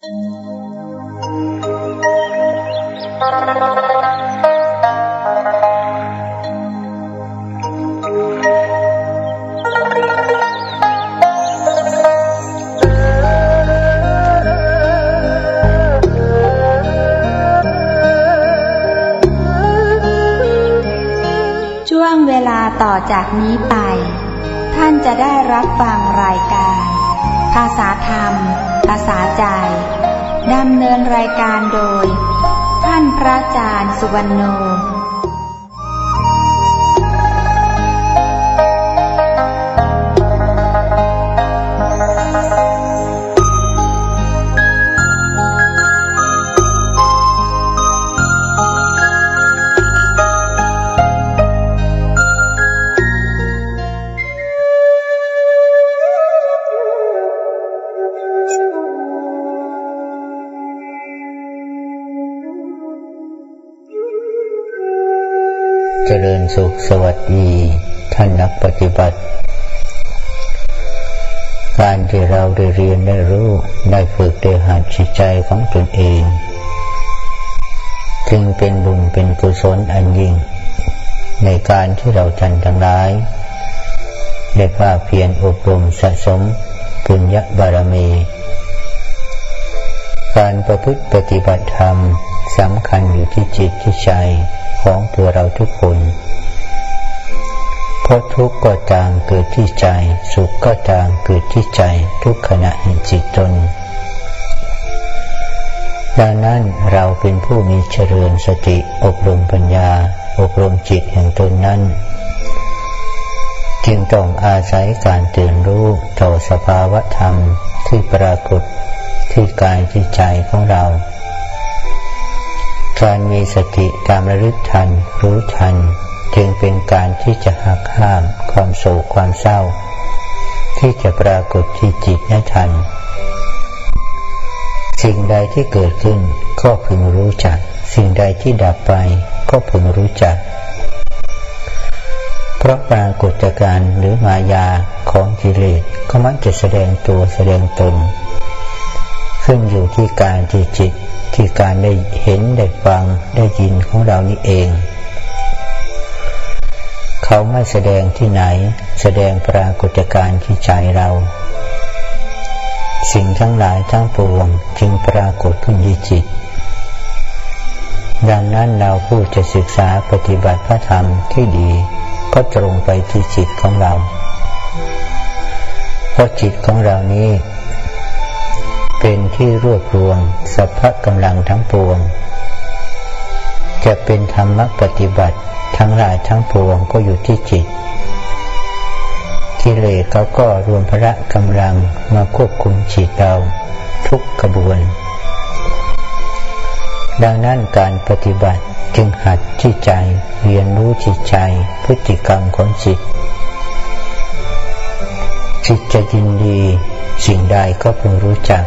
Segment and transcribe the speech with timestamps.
[0.00, 0.08] ช่ว
[22.12, 23.74] งเวลาต่อจากนี้ไป
[24.74, 26.89] ท่านจะได้รับฟังรายการ
[27.54, 28.34] ภาษาธรรม
[28.86, 29.44] ภาษาใจ
[30.54, 32.06] ดำเนินรายการโดย
[32.84, 34.42] ท่านพระอาจารย์สุวรรณโน
[66.94, 67.50] สวัสดี
[68.14, 69.18] ท่านนักปฏิบัติ
[71.80, 73.48] การที่เราได้เรียนได้รู้
[73.90, 76.22] ได้ฝึกได้หัดจิตใจของตนเอง
[78.30, 80.34] จึงเป็นบุญเป็นกุศลอันยิ่ง
[81.44, 83.10] ในการที่เราทันทั้งหลาย
[84.56, 86.40] ได้ภาเพียรอบรมสะสม
[87.06, 88.08] ปุญญบารมี
[90.36, 91.96] การประพฤติปฏิบัติธรรม
[92.58, 94.10] สำคัญอยู่ที่จิตที่ใจ
[94.82, 95.98] ของตัวเราทุกคน
[98.10, 99.86] ราะทุกข์ก็จางเกิดที่ใจ
[100.32, 101.82] สุขก็จางเกิดที่ใจ
[102.24, 103.52] ทุกขณะแห่งจิตตน
[106.20, 109.90] ดังนั้นเราเป็นผู้มีเจริญสติอบรมปัญญา
[110.40, 111.80] อบรมจิตแห่งตนนั้น
[113.86, 115.86] จึงต้องอาศัยการตื่นรู้
[116.20, 117.34] ต่อสภาวะธรรม
[117.86, 118.62] ที่ปรากฏ
[119.32, 120.84] ที่กายที่ใจของเรา
[123.00, 124.88] การมีสติการระลึกทัน
[125.20, 125.76] รู้ทัน
[126.34, 129.60] จึงเป็นการที่จะหักห้ามความโศกความเศร้า
[130.78, 132.70] ที่จะปรากฏที่จิตให้ทัน
[135.02, 136.18] สิ่งใดที่เกิดขึ้น
[136.62, 137.58] ก็พึงรู้จัก
[137.94, 138.92] สิ่งใดที่ดับไป
[139.50, 140.36] ก็พึงรู้จัก
[142.58, 144.66] เพราะปรากฏการหรือมายา
[145.10, 147.94] ของกิเลสก็มักจะแสดงตัวแสดงตน
[149.44, 150.92] ขึ้นอยู่ที่การที่จิต
[151.34, 151.92] ที่การได้
[152.22, 153.04] เห็นได้ฟัง
[153.36, 154.68] ได้ยินของเรานี่เอง
[157.32, 158.42] เขาไม่แสดงที่ไหน
[159.00, 161.08] แสดงปรากฏการณ์ที่ใจเรา
[163.12, 164.46] สิ่งทั้งหลายทั้งปวง
[164.78, 166.24] จึงปรากฏขึ้นที่จิต
[168.30, 171.70] ดังนั้นเราผู้จะศึกษาปฏิบัติพระธรรมที่ดี
[172.32, 173.92] ก็ตรงไปที่จิตของเรา
[176.12, 177.30] เพราะจิตของเรานี้
[179.00, 180.18] เป็นที่รวบรวม
[180.54, 181.98] สัพพะกำลังทั้งปวง
[183.84, 185.38] จะเป็นธรรมปฏิบัติ
[185.76, 187.66] ทั้งหลายทั้งปวงก็อยู่ที่จิต
[189.62, 191.74] กิเลสเขาก็รวมพระกำลัง
[192.14, 193.34] มาควบคุมจิตเรา
[194.08, 194.78] ทุกกระบวน
[197.22, 198.62] ดังนั้นการปฏิบัติ
[198.96, 199.90] จึงหัดที่ใจ
[200.44, 201.36] เรียนรู้จิตใจ
[201.84, 202.98] พฤติกรรมของจิต
[205.66, 206.60] จิตจะยินดี
[207.26, 208.64] สิ่งใดก็พิ่งรู้จัก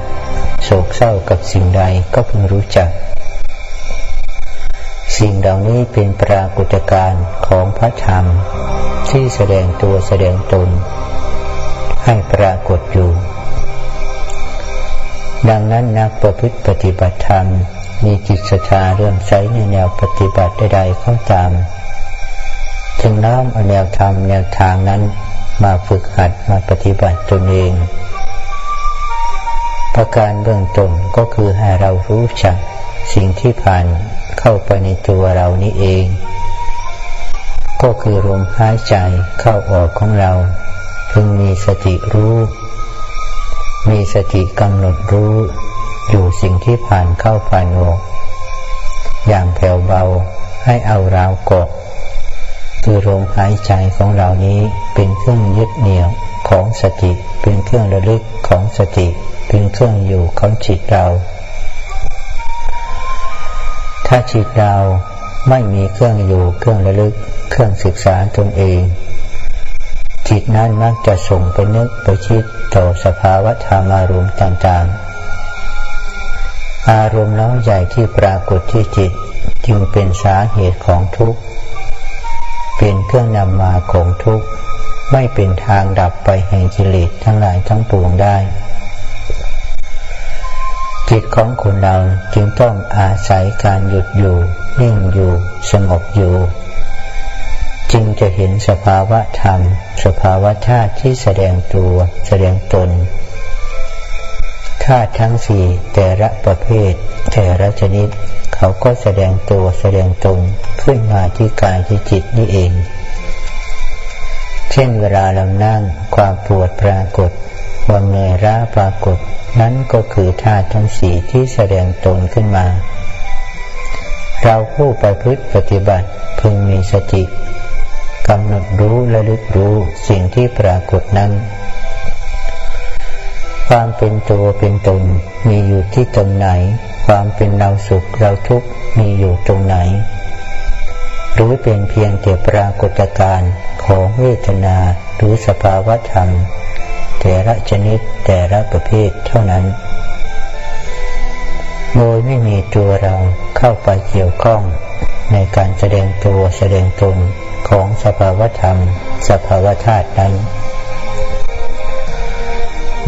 [0.64, 1.84] โศกเศร้ากับสิ่งใด
[2.14, 2.90] ก็พิ่งรู้จัก
[5.18, 8.26] สิ่งเหล่านี้เป็นปรากฏการณ์ของพระธรรม
[9.10, 10.70] ที่แสดงตัวแสดงตน
[12.06, 13.10] ให้ปรากฏอยู่
[15.50, 17.48] ดังนั้นนักประพฤติปฏิบัติธรรม
[18.04, 21.52] มีจิตศรัทธาเรื่องใช้ในแนวปฏิบัติใดๆก็ตาม
[23.02, 25.02] จึงน้อมเอาแนวธรรมแนวทางนั้น
[25.64, 27.74] มาฝึกหัดมาปฏิบัติตนเอง
[29.96, 32.56] ประการเบื้องต้นก็คือให้เรารู้จัก
[33.14, 33.86] สิ่งที่ผ่าน
[34.40, 36.06] เข้าไปในตัวเรานี้เอง
[37.82, 38.96] ก็คือลมหายใจ
[39.40, 40.32] เข้าออกของเรา
[41.12, 42.36] พึงมีสติรู้
[43.90, 45.36] มีสติกำหนดรู้
[46.10, 48.00] อยู่สิ่งที่ผ่านเข้าผ่านออก
[49.28, 50.04] อย่างแผ่วเบา
[50.66, 51.68] ให้เอาราวกด
[52.84, 54.60] คือลมหายใจของเรานี้
[54.94, 56.10] เป็นเครื่องยึดเหนี่ยว
[56.50, 57.12] ของสติ
[57.42, 59.08] เป็นเครื่องระลึกของสติ
[59.48, 61.06] เป็นเครื่องอยู่ของจิตเรา
[64.08, 64.76] ถ้าจิตเรา
[65.50, 67.14] ไม่มีเครื่องอยู่เครื่องระลึก
[67.52, 68.82] เครื่องศึกษาตนเอง
[70.30, 72.44] จิตนั้นมักจะส่งไปนึกไปคิด
[72.76, 75.14] ต่อสภาวะธรรมอารมณ์ต่างๆ
[76.92, 79.12] อารมณ์น้อยใหญ่ที่ปรากฏที่จิต
[79.66, 81.40] จึงเป็นสาเหตุของทุกข์
[82.78, 84.46] เป็นเครื่องนำมาของทุกข์
[85.12, 88.38] ไม่เป็นทางดับไปแห่งกิเลสทั้งหลายทั้งปวงได้
[91.16, 91.98] จิตของคนเรา
[92.34, 94.38] จึงต้องอาศัยการหยุดอยู่
[94.80, 95.32] นิ่งอยู่
[95.72, 96.36] สงบอยู่
[97.92, 99.62] จึงจะเห็นสภาวะธรรม
[100.04, 101.94] สภาวะธาตุที่แสดงตัว
[102.28, 102.90] แสดงตน
[104.86, 106.94] ธาตุทั้งสี่แต่ละประเภท
[107.34, 108.08] แต่ละชนิด
[108.56, 110.40] เขาก็แสดงตัวแสดงตน
[110.84, 112.72] ขึ้นมาที่กายที่จิตนี่เอง
[114.72, 115.82] เช่นเวลาเรานั่ง
[116.16, 117.32] ความปวดปรากฏ
[117.86, 119.20] ความเหนื่อยล้าปรากฏ
[119.60, 122.68] นั้นก็คือธาตุทั้งสี่ที่แสดงตนขึ้นมา
[124.44, 126.08] เราผู้ประพฤติปฏิบัติ
[126.40, 127.24] พึงมีสติ
[128.28, 129.76] กำหนดรู้และลึกรู้
[130.08, 131.32] สิ่งที่ปรากฏนั้น
[133.68, 135.02] ความเป็นตัวเป็นตน
[135.48, 136.48] มีอยู่ที่ตรงไหน
[137.08, 138.68] ความเป็นเราสุขเราทุกข์
[138.98, 139.76] มีอยู่ตรงไหน
[141.34, 143.52] หรือเป็นเพียงแต่ปรากฏการณ์
[143.86, 144.78] ของเวทนา
[145.16, 146.30] หรือสภาวะธรรม
[147.26, 149.66] แต่ละชนิดแต่ละประเภทเท่านั้น
[151.96, 153.16] โดยไม่มีตัวเรา
[153.58, 154.62] เข้าไปเกี่ยวข้อง
[155.32, 157.18] ในการแสดงตัวแสดงตน
[157.70, 158.78] ของสภาวธรรม
[159.30, 160.34] สภาวธาตุนั้น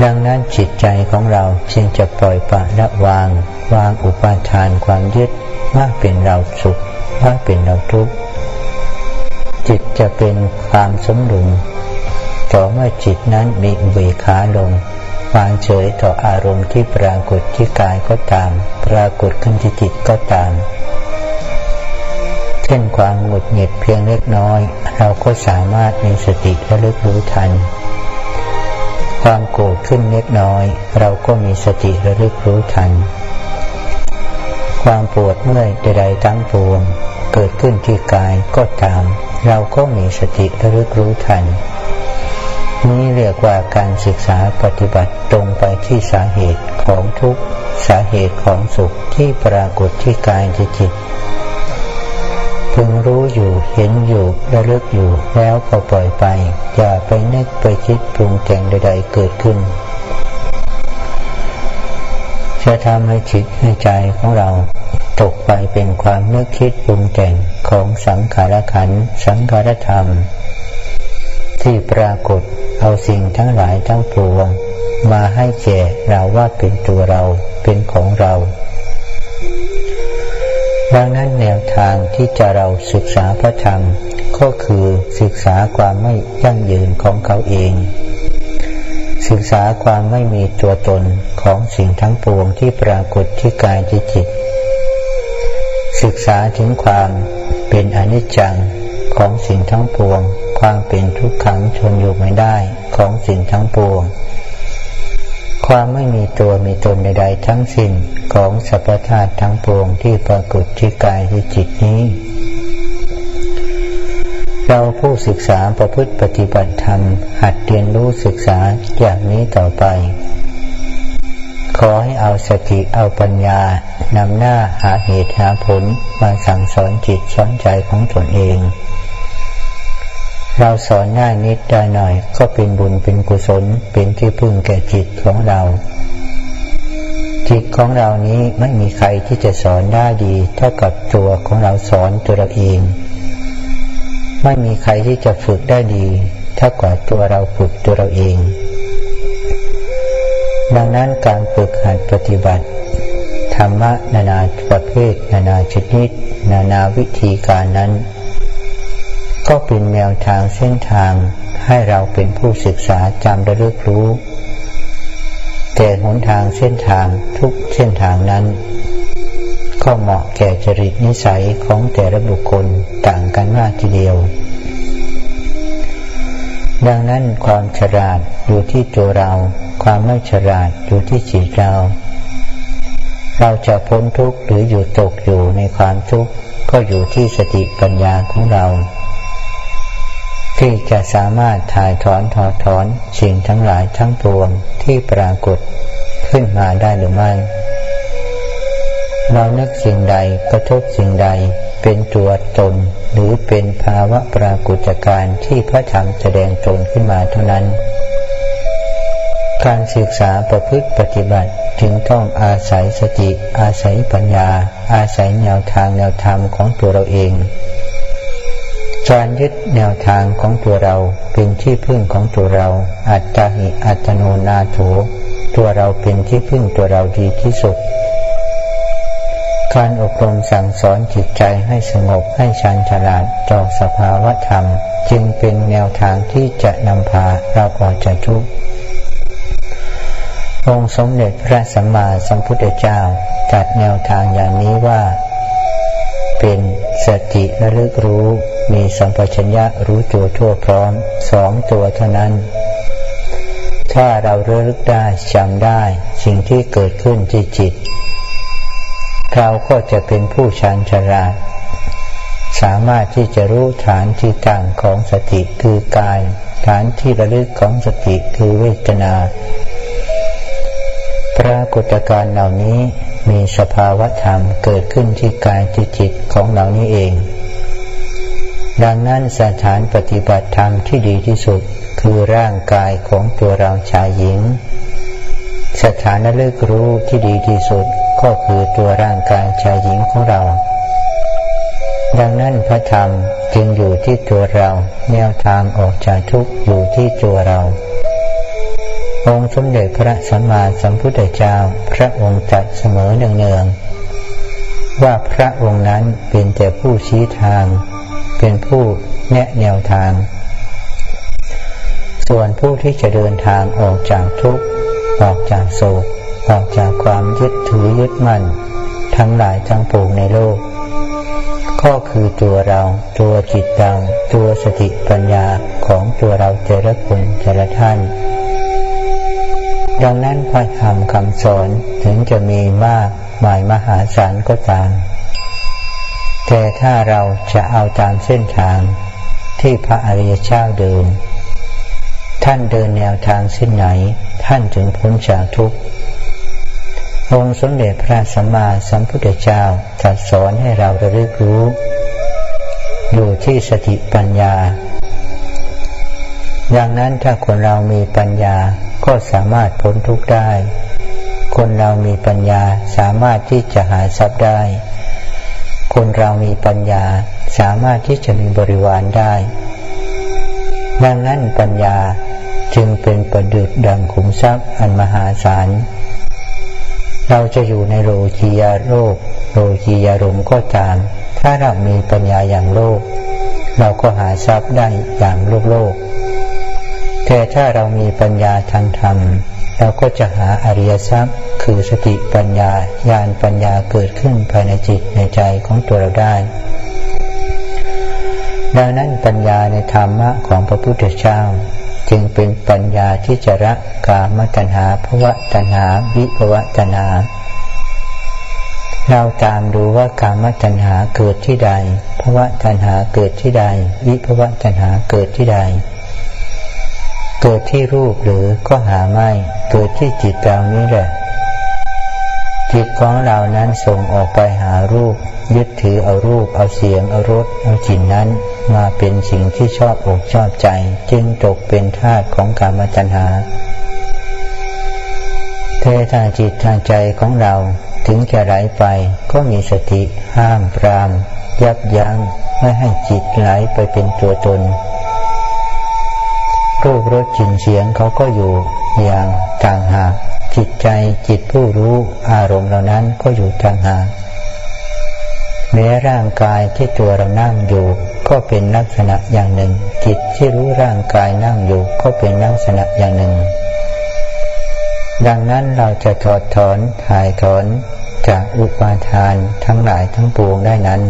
[0.03, 3.29] ดังนั้นจิตใจของเราจึงจะปล่อยปะละวาง
[3.73, 5.29] วางอุปาทานความยึด
[5.75, 6.77] ว่าเป็นเราสุข
[7.23, 8.13] ว่าเป็นเราทุกข์
[9.67, 10.35] จิตจะเป็น
[10.69, 11.47] ความสมดุล
[12.53, 14.71] ต่อเมื่อจิตนั้นมีอุเบกขาลง
[15.35, 18.51] วางเฉยต่ออารมณ์ที่ปรากฏที่กายก็ตาม
[18.85, 20.51] ปรากฏขึ้นที่จิตก็ตาม
[22.63, 24.61] เช่นความหงุดหงิดเพียงเล็กน้อย
[24.97, 27.51] เราก็สามารถมีสติระลึกรู้ทัน
[29.23, 30.65] ความโกรธขึ้นเล็กน้อย
[30.99, 32.91] เราก็มีสติระลึกรู้ทัน
[34.83, 36.81] ความปวดเมื่อยใดๆทั้งปวง
[37.33, 39.03] เกิดขึ้นที่กายก็ตาม
[39.47, 41.43] เราก็มีสติระลึกรู้ทัน
[42.91, 47.37] นี้เรียกว่าการศึกษาปฏิบัติตรงไปที่สาเหตุของทุก
[47.87, 50.45] สาเหตุของสุขที่ปรากฏที่กาย
[50.79, 50.93] จิต
[52.73, 56.25] พึงรู้อยู่เห็นอยู่ระลึกอยู่แล้วก็ปล่อยไป
[56.75, 59.57] อย่าไปนึกไปคิดปรุงแต่งใด ๆ เกิดขึ้น
[62.63, 64.49] จะทำให้จิตให้ใจของเรา
[65.21, 67.33] ตกไปเป็นความนึกคิดปรุงแต่ง
[67.69, 68.89] ของสังขารขัน
[69.25, 70.07] สังขารธรรม
[71.67, 72.41] ที่ปรากฏ
[72.81, 74.47] เอาสิ่งทั้งหลายทั้งปวง
[75.11, 75.79] มาให้แก่
[76.09, 77.23] เราว่าเป็นตัวเรา
[77.63, 78.33] เป็นของเรา
[80.95, 83.81] ดังนั้นแนวทางที่จะเราศึกษาพระธรรม
[84.39, 84.85] ก็คือ
[85.21, 86.13] ศึกษาความไม่
[86.43, 87.73] ยั่งยืนของเขาเอง
[89.29, 91.03] ศึกษาความไม่มีตัวตน
[91.41, 94.27] ของสิ่งทั้งปวงที่ปรากฏที่กายที่จิต
[96.01, 97.09] ศึกษาถึงความ
[97.69, 98.55] เป็นอนิจจัง
[99.15, 100.21] ของสิ่งทั้งปวง
[100.67, 102.55] ความเป็นทุกขังชนอยู่ไม่ได้
[102.95, 104.03] ของสิ่งทั้งปวง
[105.67, 107.91] ความไม่มีตัวมีตนใดๆทั้งสิ้น
[108.33, 112.01] ของสรรพธาตุทั้งปวงที่ปรากฏที่กายที่จิตนี้
[114.67, 117.01] เราผู้ศึกษาประพฤติปฏิบัติธรรม
[117.41, 118.59] หัดเรียนรู้ศึกษา
[118.99, 119.83] อย่างนี้ต่อไป
[121.77, 123.61] ขอให้เอาสติเอาปัญญา
[124.17, 125.83] นำหน้าหาเหตุหาผล
[126.21, 128.59] มาสั่งสอนจิตสอนใจของตนเอง
[130.59, 133.63] เราสอนง่ายนิดได้หน่อย ก็เป็นบุญเป็นกุศล
[133.93, 135.59] เป็นที่พึ่งแก่จิตของเรา
[137.49, 142.79] จิตของเรานี้ไม่มีใครที่จะสอนได้ดี เท่ากับตัวของเราสอนตัวเราเอง
[144.43, 146.05] ไม่มีใครที่จะฝึกได้ดี
[146.57, 148.37] เท่ากับตัวเราฝึกตัวเราเอง
[150.75, 152.65] ดังนั้นการฝึกหัดปฏิบัติ
[153.55, 156.09] ธรรมะนานาประเภท นานาชนิด
[156.51, 157.91] นานาวิธีการนั้น
[159.47, 161.13] ก็เป็นแนวทางเส้นทาง
[161.65, 164.07] ให้เราเป็นผู้ศึกษาจำระลึกรู้
[165.75, 168.45] แต่หนทางเส้นทางทุกเส้นทางนั้น
[169.83, 172.65] ก็เหมาะแก่จริตนิสัยของแต่ละบุคคล
[173.07, 174.15] ต่างกันมากทีเดียว
[176.87, 179.31] ดังนั้นความฉลาดอยู่ที่ตัวเรา
[179.83, 181.71] ความไม่ฉลาดอยู่ที่จิตเรา
[183.39, 186.31] เราจะพ้นทุกข์หรืออยู่ตกอยู่ในความทุกข์
[186.71, 188.65] ก็อยู่ที่สติปัญญาของเรา
[190.59, 192.85] ที่จะสามารถถ่ายถอนถอดถอน
[193.19, 194.49] สิ่งทั้งหลายทั้งปวง
[194.83, 195.59] ที่ปรากฏ
[196.29, 197.31] ขึ้นมาได้หรือไม่
[199.31, 200.17] เรานึกสิ่งใด
[200.51, 201.27] กระทบสิ่งใด
[201.81, 202.73] เป็นตัวตน
[203.13, 207.65] หรือเป็นภาวะปรากฏการณ์ที่พระธรรมแสดงตนขึ้นมาเท่านั้น
[209.65, 214.49] การศึกษาประพฤติปฏิบัติจึงต้องอาศัยสติ อาศัยปัญญา
[214.93, 217.31] อาศัยแนวทางแนวธรรมของตัวเราเอง
[219.11, 220.95] การยึดแนวทางของตัวเรา
[221.33, 222.67] เป็นที่พึ่งของตัวเรา
[223.09, 224.77] อัตตาหิอัตโนนาโถ
[225.55, 227.75] ตัวเราเป็นที่พึ่งตัวเราดีที่สุด
[229.75, 234.65] การอบรมสั่งสอนจิตใจให้สงบให้ชันฉลาดต่อสภาวะธรรม
[235.09, 238.47] จึงเป็นแนวทางที่จะนำพาเราออกจากทุกข์
[240.67, 242.99] องค์สมเด็จพระสัมมาสัมพุทธเจ้า
[243.51, 245.01] จัดแนวทางอย่างนี้ว่า
[246.39, 246.59] เป็น
[247.05, 248.27] สติระลึกรู้
[248.73, 250.91] มีสัมปชัญญะรู้ตัวทั่วพร้อม
[251.31, 252.33] สองตัวเท่านั้น
[253.93, 255.81] ถ้าเรารลึกได้จำได้
[256.23, 257.73] สิ่งที่เกิดขึ้นที่จิต
[259.35, 261.33] เราก็จะเป็นผู้ชันฉลาด
[262.61, 266.21] สามารถที่จะรู้ฐานที่ตั้งของสติคือกาย
[266.67, 269.13] ฐานที่ระลึกของสติคือเวทนา
[271.37, 272.79] ปรากฏการณ์เหล่านี้
[273.29, 277.13] มีสภาวะธรรมเกิดขึ้นที่กายที่จิตของเรานี้เอง
[278.83, 281.61] ดังนั้นสถานปฏิบัติธรรมที่ดีที่สุด
[282.01, 284.39] คือร่างกายของตัวเราชายหญิง
[285.83, 287.85] สถานเลิกรู้ที่ดีที่สุด
[288.21, 290.41] ก็คือตัวร่างกายชายหญิงของเรา
[292.19, 293.09] ดังนั้นพระธรรม
[293.53, 294.69] จึงอยู่ที่ตัวเรา
[295.11, 297.59] แนวทางออกจากทุกข์อยู่ที่ตัวเรา
[299.27, 301.55] องค์สมเด็จพระสัมมาสัมพุทธเจ้า
[301.93, 307.65] พระองค์จัดเสมอเนืองๆว่าพระองค์นั้นเป็นแต่ผู้ชี้ทาง
[308.39, 308.83] เป็นผู้
[309.31, 310.11] แนะแนวทาง
[312.27, 314.63] ส่วนผู้ที่จะเดินทางออกจากทุกข์
[315.21, 316.03] ออกจากโศก
[316.49, 318.43] ออกจากความยึดถือยึดมั่น
[319.17, 320.57] ทั้งหลายทั้งปวงในโลก
[321.83, 322.81] ก็คือตัวเรา
[323.19, 323.93] ตัวจิตเรา
[324.33, 325.45] ตัวสติปัญญา
[325.87, 327.97] ของตัวเราเจริญคุณเจริญท่าน
[330.03, 331.69] ดังนั้นพระธรรมคำสอน
[332.03, 333.09] ถึงจะมีมาก
[333.41, 334.89] หมายมหาศาลก็ตาม
[336.47, 337.21] แต่ถ้าเรา
[337.53, 338.79] จะเอาตามเส้นทาง
[339.61, 341.05] ที่พระอริยเจ้าเดิน
[342.43, 343.85] ท่านเดินแนวทางเส้นไหน
[344.45, 345.77] ท่านจึงพ้นจากทุกข์
[347.33, 349.61] องค์สมเด็จพระสัมมาสัมพุทธเจ้า
[350.01, 351.63] ตรัสสอนให้เราระลึกรู้
[353.13, 354.55] อยู่ที่สติปัญญา
[356.75, 358.57] ดังนั้นถ้าคนเรามีปัญญา
[359.05, 360.49] ก็สามารถพ้นทุกข์ได้
[361.55, 362.63] คนเรามีปัญญา
[362.97, 364.59] สามารถที่จะหาทรัพย์ได้
[365.99, 367.03] คนเรามีปัญญา
[367.57, 369.33] สามารถที่จะมีบริวารได้
[371.03, 371.97] ดังนั้นปัญญา
[372.75, 375.67] จึงเป็นประดุจดังขุมทรัพย์อันมหาศาล
[377.29, 379.15] เราจะอยู่ในโลกียาโลก
[379.51, 380.95] โลกียารมก็ตาม
[381.39, 382.99] ถ้าเรามีปัญญาอย่างโลก
[383.79, 384.87] เราก็หาทรัพย์ได้
[385.17, 385.93] อย่างโลกโลก
[387.25, 389.17] แต่ถ้าเรามีปัญญาทางธรรม
[389.77, 391.35] เราก็จะหาอริยทรัพย์
[391.65, 392.71] คือสติปัญญา
[393.09, 396.35] ญาณปัญญาเกิดขึ้นภายในจิตในใจของตัวเราได้
[398.77, 401.39] ดังนั้นปัญญาในธรรมะของพระพุทธเจ้า
[402.09, 403.73] จึงเป็นปัญญาที่จะระ
[404.07, 407.07] กามตัณหาภวะตัณหาวิภวะตัณหา
[409.09, 411.71] เราตามดูว่ากามตัณหาเกิดที่ใด
[412.21, 413.65] ภวะตัณหาเกิดที่ใด
[414.07, 415.59] วิภวะตัณหาเกิดที่ใด
[417.41, 419.29] เกิดที่รูปหรือก็หาไม่
[419.71, 421.09] เกิดที่จิตเรานี้แหละ
[422.73, 425.15] จิตของเรานั้นส่งออกไปหารูป
[425.55, 428.27] ยึดถือเอารูป เอาเสียง เอารส เอาจิตนั้น
[428.75, 430.67] มาเป็นสิ่งที่ชอบอกชอบใจ
[431.11, 433.27] จึงตกเป็นทาสของกามตัณหา
[435.81, 437.53] เททางจิตทางใจของเรา
[438.07, 438.83] ถึงจะไหลไป
[439.31, 440.01] ก็มีสติ
[440.37, 441.09] ห้ามปราม
[441.63, 442.17] ยับยั้ง
[442.59, 444.61] ไม่ให้จิตไหลไปเป็นตัวตน
[446.83, 448.53] รูปรสกลิ่นเสียงเขาก็อยู่
[449.03, 449.27] อย่าง
[449.63, 450.87] ต่างหาก จิตใจ
[451.27, 451.95] จิตผู้รู้
[452.31, 454.05] อารมณ์เหล่านั้นก็อยู่ต่างหาก
[455.73, 457.85] แม้ร่างกายที่ตัวเรานั่งอยู่
[458.29, 459.71] ก็เป็นลักษณะอย่างหนึ่ง
[460.05, 463.33] จิตที่รู้ร่างกายนั่งอยู่ ก็เป็นลักษณะอย่างหนึ่ง
[465.27, 467.65] ดังนั้นเราจะถอดถอนถ่ายถอน
[468.27, 469.35] จากอุปาทาน
[469.65, 471.01] ทั้งหลายทั้งปวงได้นั้น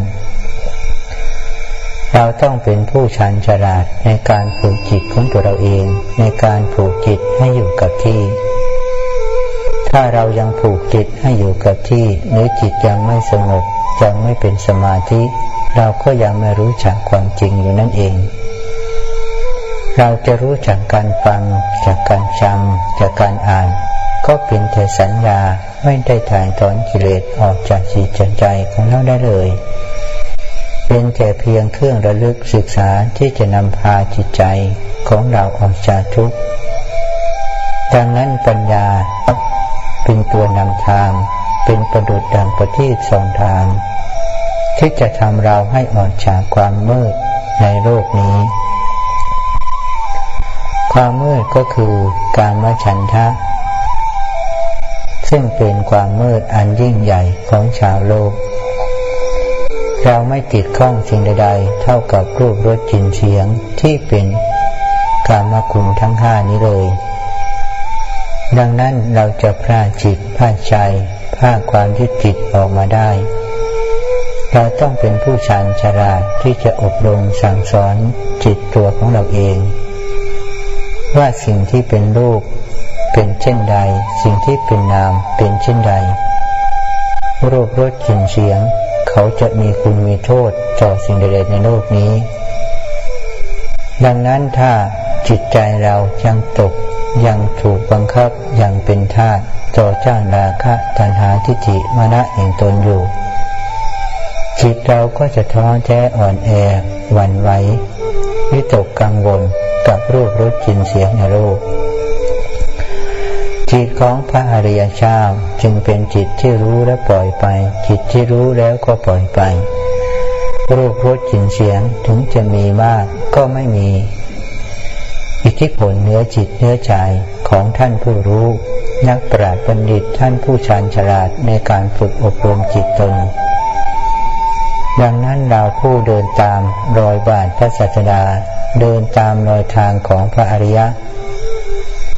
[2.13, 5.85] เราต้องเป็นผู้ชันฉลาดในการผูกจิตของตัวเราเอง
[6.19, 8.19] ในการผูกจิตให้อยู่กับที่
[9.97, 13.63] ถ้าเรายังผูกจิตให้อยู่กับที่หรือจิตยังไม่สงบ
[14.03, 15.21] ยังไม่เป็นสมาธิ
[15.75, 18.15] เราก็ยังไม่รู้จักความจริงอยู่นั่นเอง
[19.97, 21.41] เราจะรู้จากการฟัง
[21.85, 23.67] จากการจำจากการอ่าน
[24.25, 25.39] ก็เป็นแต่สัญญา
[25.83, 28.07] ไม่ได้ถ่ายถอนกิเลสออกจากจิต
[28.39, 29.49] ใจของเราได้เลย
[30.87, 34.43] เป็นแค่เพียงเครื่องระลึกศึกษาที่จะนำพาจิตใจ
[35.09, 36.37] ของเราออกจากทุกข์
[37.93, 38.87] ดังนั้นปัญญา
[40.05, 41.11] เป็นตัวนำทาง
[41.65, 43.65] เป็นประดุจดังประทีปสองทาง
[44.77, 47.13] ที่จะทำเราให้ออกจากความมืด
[47.61, 48.37] ในโลกนี้
[50.93, 51.95] ความมืดก็คือ
[52.37, 53.27] การมฉันทะ
[55.29, 58.31] ซึ่งเป็นความมืดอันยิ่งใหญ่ของชาวโลก
[60.03, 63.45] เราไม่ติดข้องสิ่งใดๆ เท่ากับรูปรสกลิ่นเสียง
[63.81, 64.25] ที่เป็น
[65.27, 66.85] กามคุณทั้งห้านี้เลย
[68.57, 70.75] ดังนั้นเราจะพาจิตพาใจ
[71.37, 73.09] พาความยึดติดออกมาได้
[74.53, 77.95] เราต้องเป็นผู้ชาญฉลาดที่จะอบรมสั่งสอน
[78.43, 79.57] จิตตัวของเราเอง
[81.17, 82.41] ว่าสิ่งที่เป็นรูป
[83.13, 83.77] เป็นเช่นใด
[84.23, 85.93] สิ่งที่เป็นนามเป็นเช่นใด
[87.51, 88.59] รูปรสกลิ่นเสียง
[89.09, 92.13] เขาจะมีคุณมีโทษต่อสิ่งใดๆในโลกนี้
[94.05, 94.71] ดังนั้นถ้า
[95.27, 96.73] จิตใจเรายังตก
[97.25, 98.29] ยังถูกบังคับ
[98.61, 99.39] ยังเป็นทาส
[99.77, 103.01] ต่อจ้างราคะตัณหาทิฏฐิมณะแห่งตนอยู่
[104.61, 106.49] จิตเราก็จะท้อแท้อ่อนแอ
[107.13, 107.49] หวั่นไหว
[108.51, 109.41] วิตกกังวล
[109.87, 111.57] กับรูปรสกลิ่นเสียงในโลก
[113.71, 115.19] จิตของพระอริยเจ้า
[115.61, 117.45] จึงเป็นจิตที่รู้และปล่อยไป
[117.87, 119.39] จิตที่รู้แล้วก็ปล่อยไป
[120.75, 123.05] รูปรสกลิ่นเสียงถึงจะมีมาก
[123.35, 123.89] ก็ไม่มี
[125.47, 126.93] อิทธิพลเนื้อจิตเนื้อใจ
[127.49, 128.47] ของท่านผู้รู้
[129.07, 133.15] นักปราชญ์บัณฑิตท่านผู้ชาญฉลาดในการฝึกอบรมจิตตน
[135.01, 136.61] ดังนั้นเราผู้เดินตาม
[136.99, 138.23] รอยบาทพระศาสดา
[138.79, 140.85] เดินตามรอยทางของพระอริยะ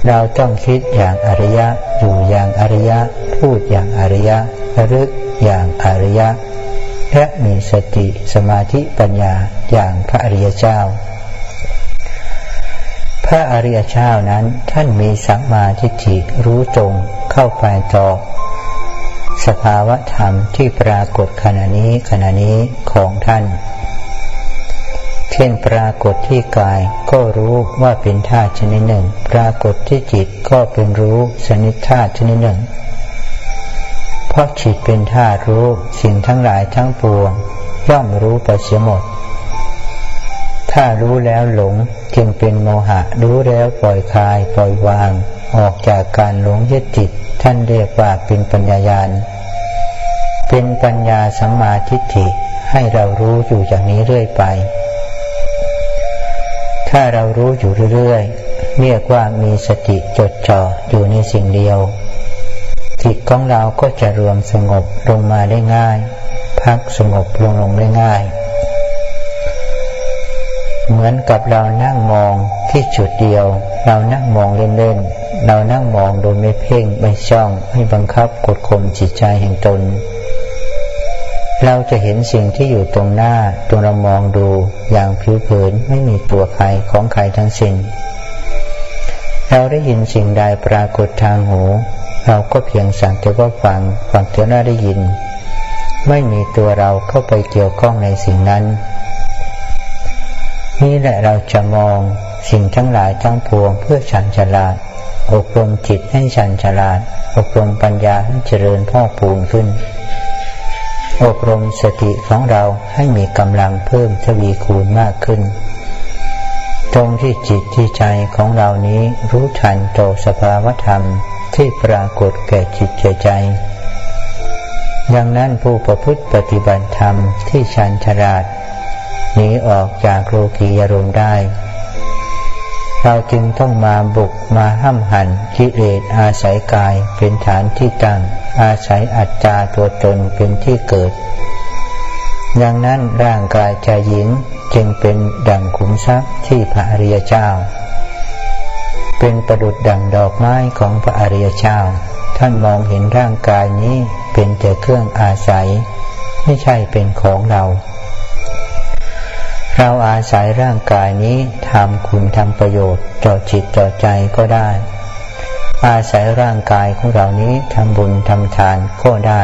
[0.07, 1.67] เราต้องคิดอย่างอริยะ
[1.99, 2.99] อยู่อย่างอริยะ
[3.37, 4.37] พูดอย่างอริยะ
[4.91, 5.09] รึก
[5.43, 6.29] อย่างอริยะ
[7.13, 9.33] และมีสติสมาธิปัญญา
[9.71, 10.79] อย่างพระอริยเจ้า
[13.31, 16.93] พระอริยเจ้านั้นท่านมีสัมมาทิฏฐิรู้ตรง
[17.31, 17.65] เข้าไป
[17.95, 18.07] ต่อ
[19.45, 22.57] สภาวะธรรมที่ปรากฏขณะนี้ขณะนี้
[22.91, 23.43] ของท่าน
[25.31, 26.79] เช่นปรากฏที่กาย
[27.11, 32.59] ก็รู้ว่าเป็นธาตุชนิดหนึ่ง ปรากฏที่จิตก็เป็นรู้สนิดธาตุชนิดหนึ่ง
[34.29, 35.67] เพราะจิตเป็นธาตุรู้
[36.01, 37.31] สิ่งทั้งหลายทั้งปวง
[37.89, 39.01] ย่อมรู้ไปเสียหมด
[40.79, 41.75] ถ้ารู้แล้วหลง
[42.15, 45.11] จึงเป็นโมหะ รู้แล้วปล่อยคลายปล่อยวาง
[45.57, 47.09] ออกจากการหลงยึดติด
[47.41, 49.09] ท่านเรียกว่าเป็นปัญญายาณ
[50.49, 52.27] เป็นปัญญาสัมมาทิฏฐิ
[52.71, 54.43] ให้เรารู้อยู่อย่างนี้เรื่อยไป
[56.89, 61.79] ถ้าเรารู้อยู่เรื่อยๆเรียกว่ามีสติจดจ่ออยู่ในสิ่งเดียว
[63.03, 65.97] จิตของเราก็จะรวมสงบลงมาได้ง่าย
[66.61, 68.23] พักสงบลงลงได้ง่าย
[70.91, 72.33] เหมือนกับเรานั่งมอง
[72.69, 73.45] ที่จุดเดียว
[73.85, 79.81] เรานั่งมองเล่นๆ เรานั่งมองโดยไม่เพ่งไม่ช่องไม่บังคับกดข่มจิตใจแห่งตน
[81.65, 83.33] เราจะเห็นสิ่งที่อยู่ตรงหน้า
[83.69, 84.47] ตัวเรามองดู
[84.91, 87.75] อย่างผิวเผินไม่มีตัวใครของใครทั้งสิ้น
[89.51, 91.63] เราได้ยินสิ่งใดปรากฏทางหู
[92.27, 94.99] เราก็เพียงสั่งแต่ว่าฟังฟังแต่ว่าได้ยิน
[96.07, 98.63] ไม่มีตัวเราเข้าไปเกี่ยวข้องในสิ่งนั้น
[100.83, 101.97] นี่แหละเราจะมอง
[102.49, 104.75] สิ่งทั้งหลายทั้งปวงเพื่อฉันฉลาด
[105.33, 106.99] อบรมจิตให้ฉันฉลาด
[107.37, 109.67] อบรมปัญญาให้เจริญพ่อปูนขึ้น
[111.23, 112.63] อบรมสติของเรา
[112.93, 115.41] ให้มีกำลังเพิ่มทวีคูณมากขึ้น
[116.93, 118.03] ตรงที่จิตที่ใจ
[118.35, 121.03] ของเรานี้รู้ทันโตสภาวธรรม
[121.55, 123.29] ที่ปรากฏแก่จิตแก่ใจ
[125.11, 127.15] อย่างนั้นผู้ประพฤติปฏิบัติธรรม
[127.49, 128.43] ที่ชันฉลาด
[129.39, 131.35] นีออกจากโลกียรมได้
[133.03, 138.21] เราจึงต้องมาบุกมาห้ามหันกิเลสอาศัยกายเป็นฐานที่ตั้ง
[138.61, 141.11] อาศัยอัตตาตัวตนเป็นที่เกิด
[142.61, 144.27] ดังนั้นร่างกายชายหญิง
[144.73, 145.17] จึงเป็น
[145.49, 147.47] ดั่งขุมทรัพย์ที่พระอริยเจ้า
[149.19, 151.79] เป็นประดุดดั่งดอกไม้ของพระอริยเจ้า
[152.37, 153.95] ท่านมองเห็นร่างกายนี้
[154.33, 155.67] เป็นแต่เครื่องอาศัย
[156.43, 157.63] ไม่ใช่เป็นของเรา
[159.79, 161.37] เราอาศัยร่างกายนี้
[161.71, 164.69] ทำคุณทำประโยชน์ต่อจิตต่อใจก็ได้
[165.87, 169.43] อาศัยร่างกายของเรานี้ทำบุญทำทานก็ได้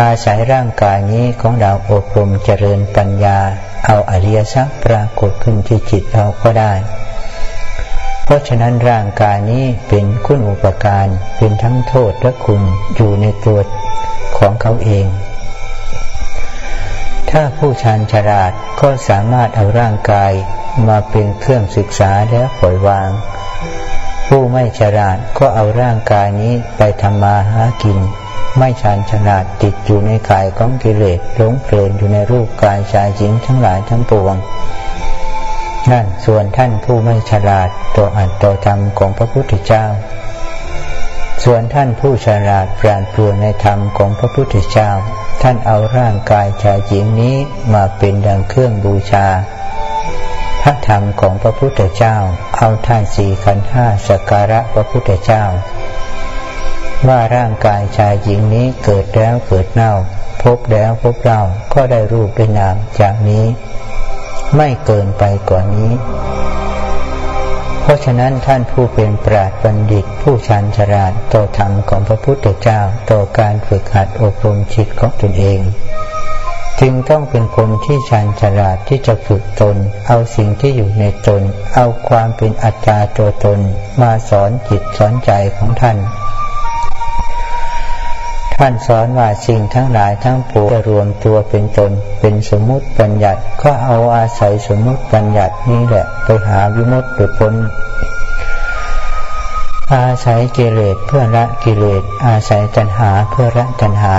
[0.00, 3.38] อาศัยร่างกายนี้ของเราอบรมเจริญปัญญา
[3.86, 6.72] เอาอริยสัจปรากฏขึ้นที่จิตเราก็ได้
[8.24, 12.60] เพราะฉะนั้นร่างกายนี้เป็นคุณอุปการ เป็นทั้งโทษและคุณ
[12.94, 13.58] อยู่ในตัว
[14.38, 15.06] ของเขาเอง
[17.34, 20.32] ถ้าผู้ชานฉลาดก็สามารถเอาร่างกาย
[20.88, 23.10] มาเป็นเครื่องศึกษาและปล่อยวาง
[24.28, 27.98] ผู้ไม่ฉลาดก็เอาร่างกายนี้ไปทำมาหากิน
[28.58, 34.36] ไม่ชานฉลาดติดอยู่ในกายของกิเลสหลงเพลินอยู่ในรูปกายชายหญิงทั้งหลายทั้งปวง
[35.90, 39.84] นั่นส่วนท่านผู้ไม่ฉลาดต่ออัตต่อธรรมของพระพุทธเจ้า
[41.44, 44.90] ส่วนท่านผู้ฉลาดปราณปรวในธรรมของพระพุทธเจ้า
[45.42, 47.36] ท่านเอาร่างกายชายหญิงนี้
[47.74, 49.26] มาเป็นดังเครื่องบูชา
[50.62, 52.16] พระธรรมของพระพุทธเจ้า
[52.58, 55.44] เอาท่านสี่ขันห้าสักการะพระพุทธเจ้า
[57.08, 59.92] ว่าร่างกายชายหญิงนี้เกิดแล้วเกิดเน่า
[60.42, 61.42] พบแล้วพบเล่า
[61.74, 63.44] ก็ได้รูปได้นามจากนี้
[64.56, 65.90] ไม่เกินไปกว่านี้
[67.90, 75.60] ราะฉะนั้นท่านผู้เป็นปราชบัณฑิต ผู้ชันฉลาดต่อธรรมของพระพุทธเจ้าต่อการฝึกหัดอบรมจิตของตนเอง
[76.80, 79.76] จึงต้องเป็นคนที่ชันฉลาดที่จะฝึกตน
[80.06, 81.42] เอาสิ่งที่อยู่ในตน
[81.74, 83.60] เอาความเป็นอัตตาตัวตน
[84.02, 85.98] มาสอนจิตสอนใจของท่าน
[88.62, 97.54] ท่านสอนว่าสิ่งทั้งหลายทั้งปวงจะรวมตัวเป็นตน เป็นสมมุติปัญญัติก็เอาอาศัยสมมุติปัญญัตินี้แหละไปหาวิมุตติพ้น
[99.94, 104.16] อาศัยกิเลสเพื่อละกิเลส อาศัยตัณหาเพื่อละตัณหา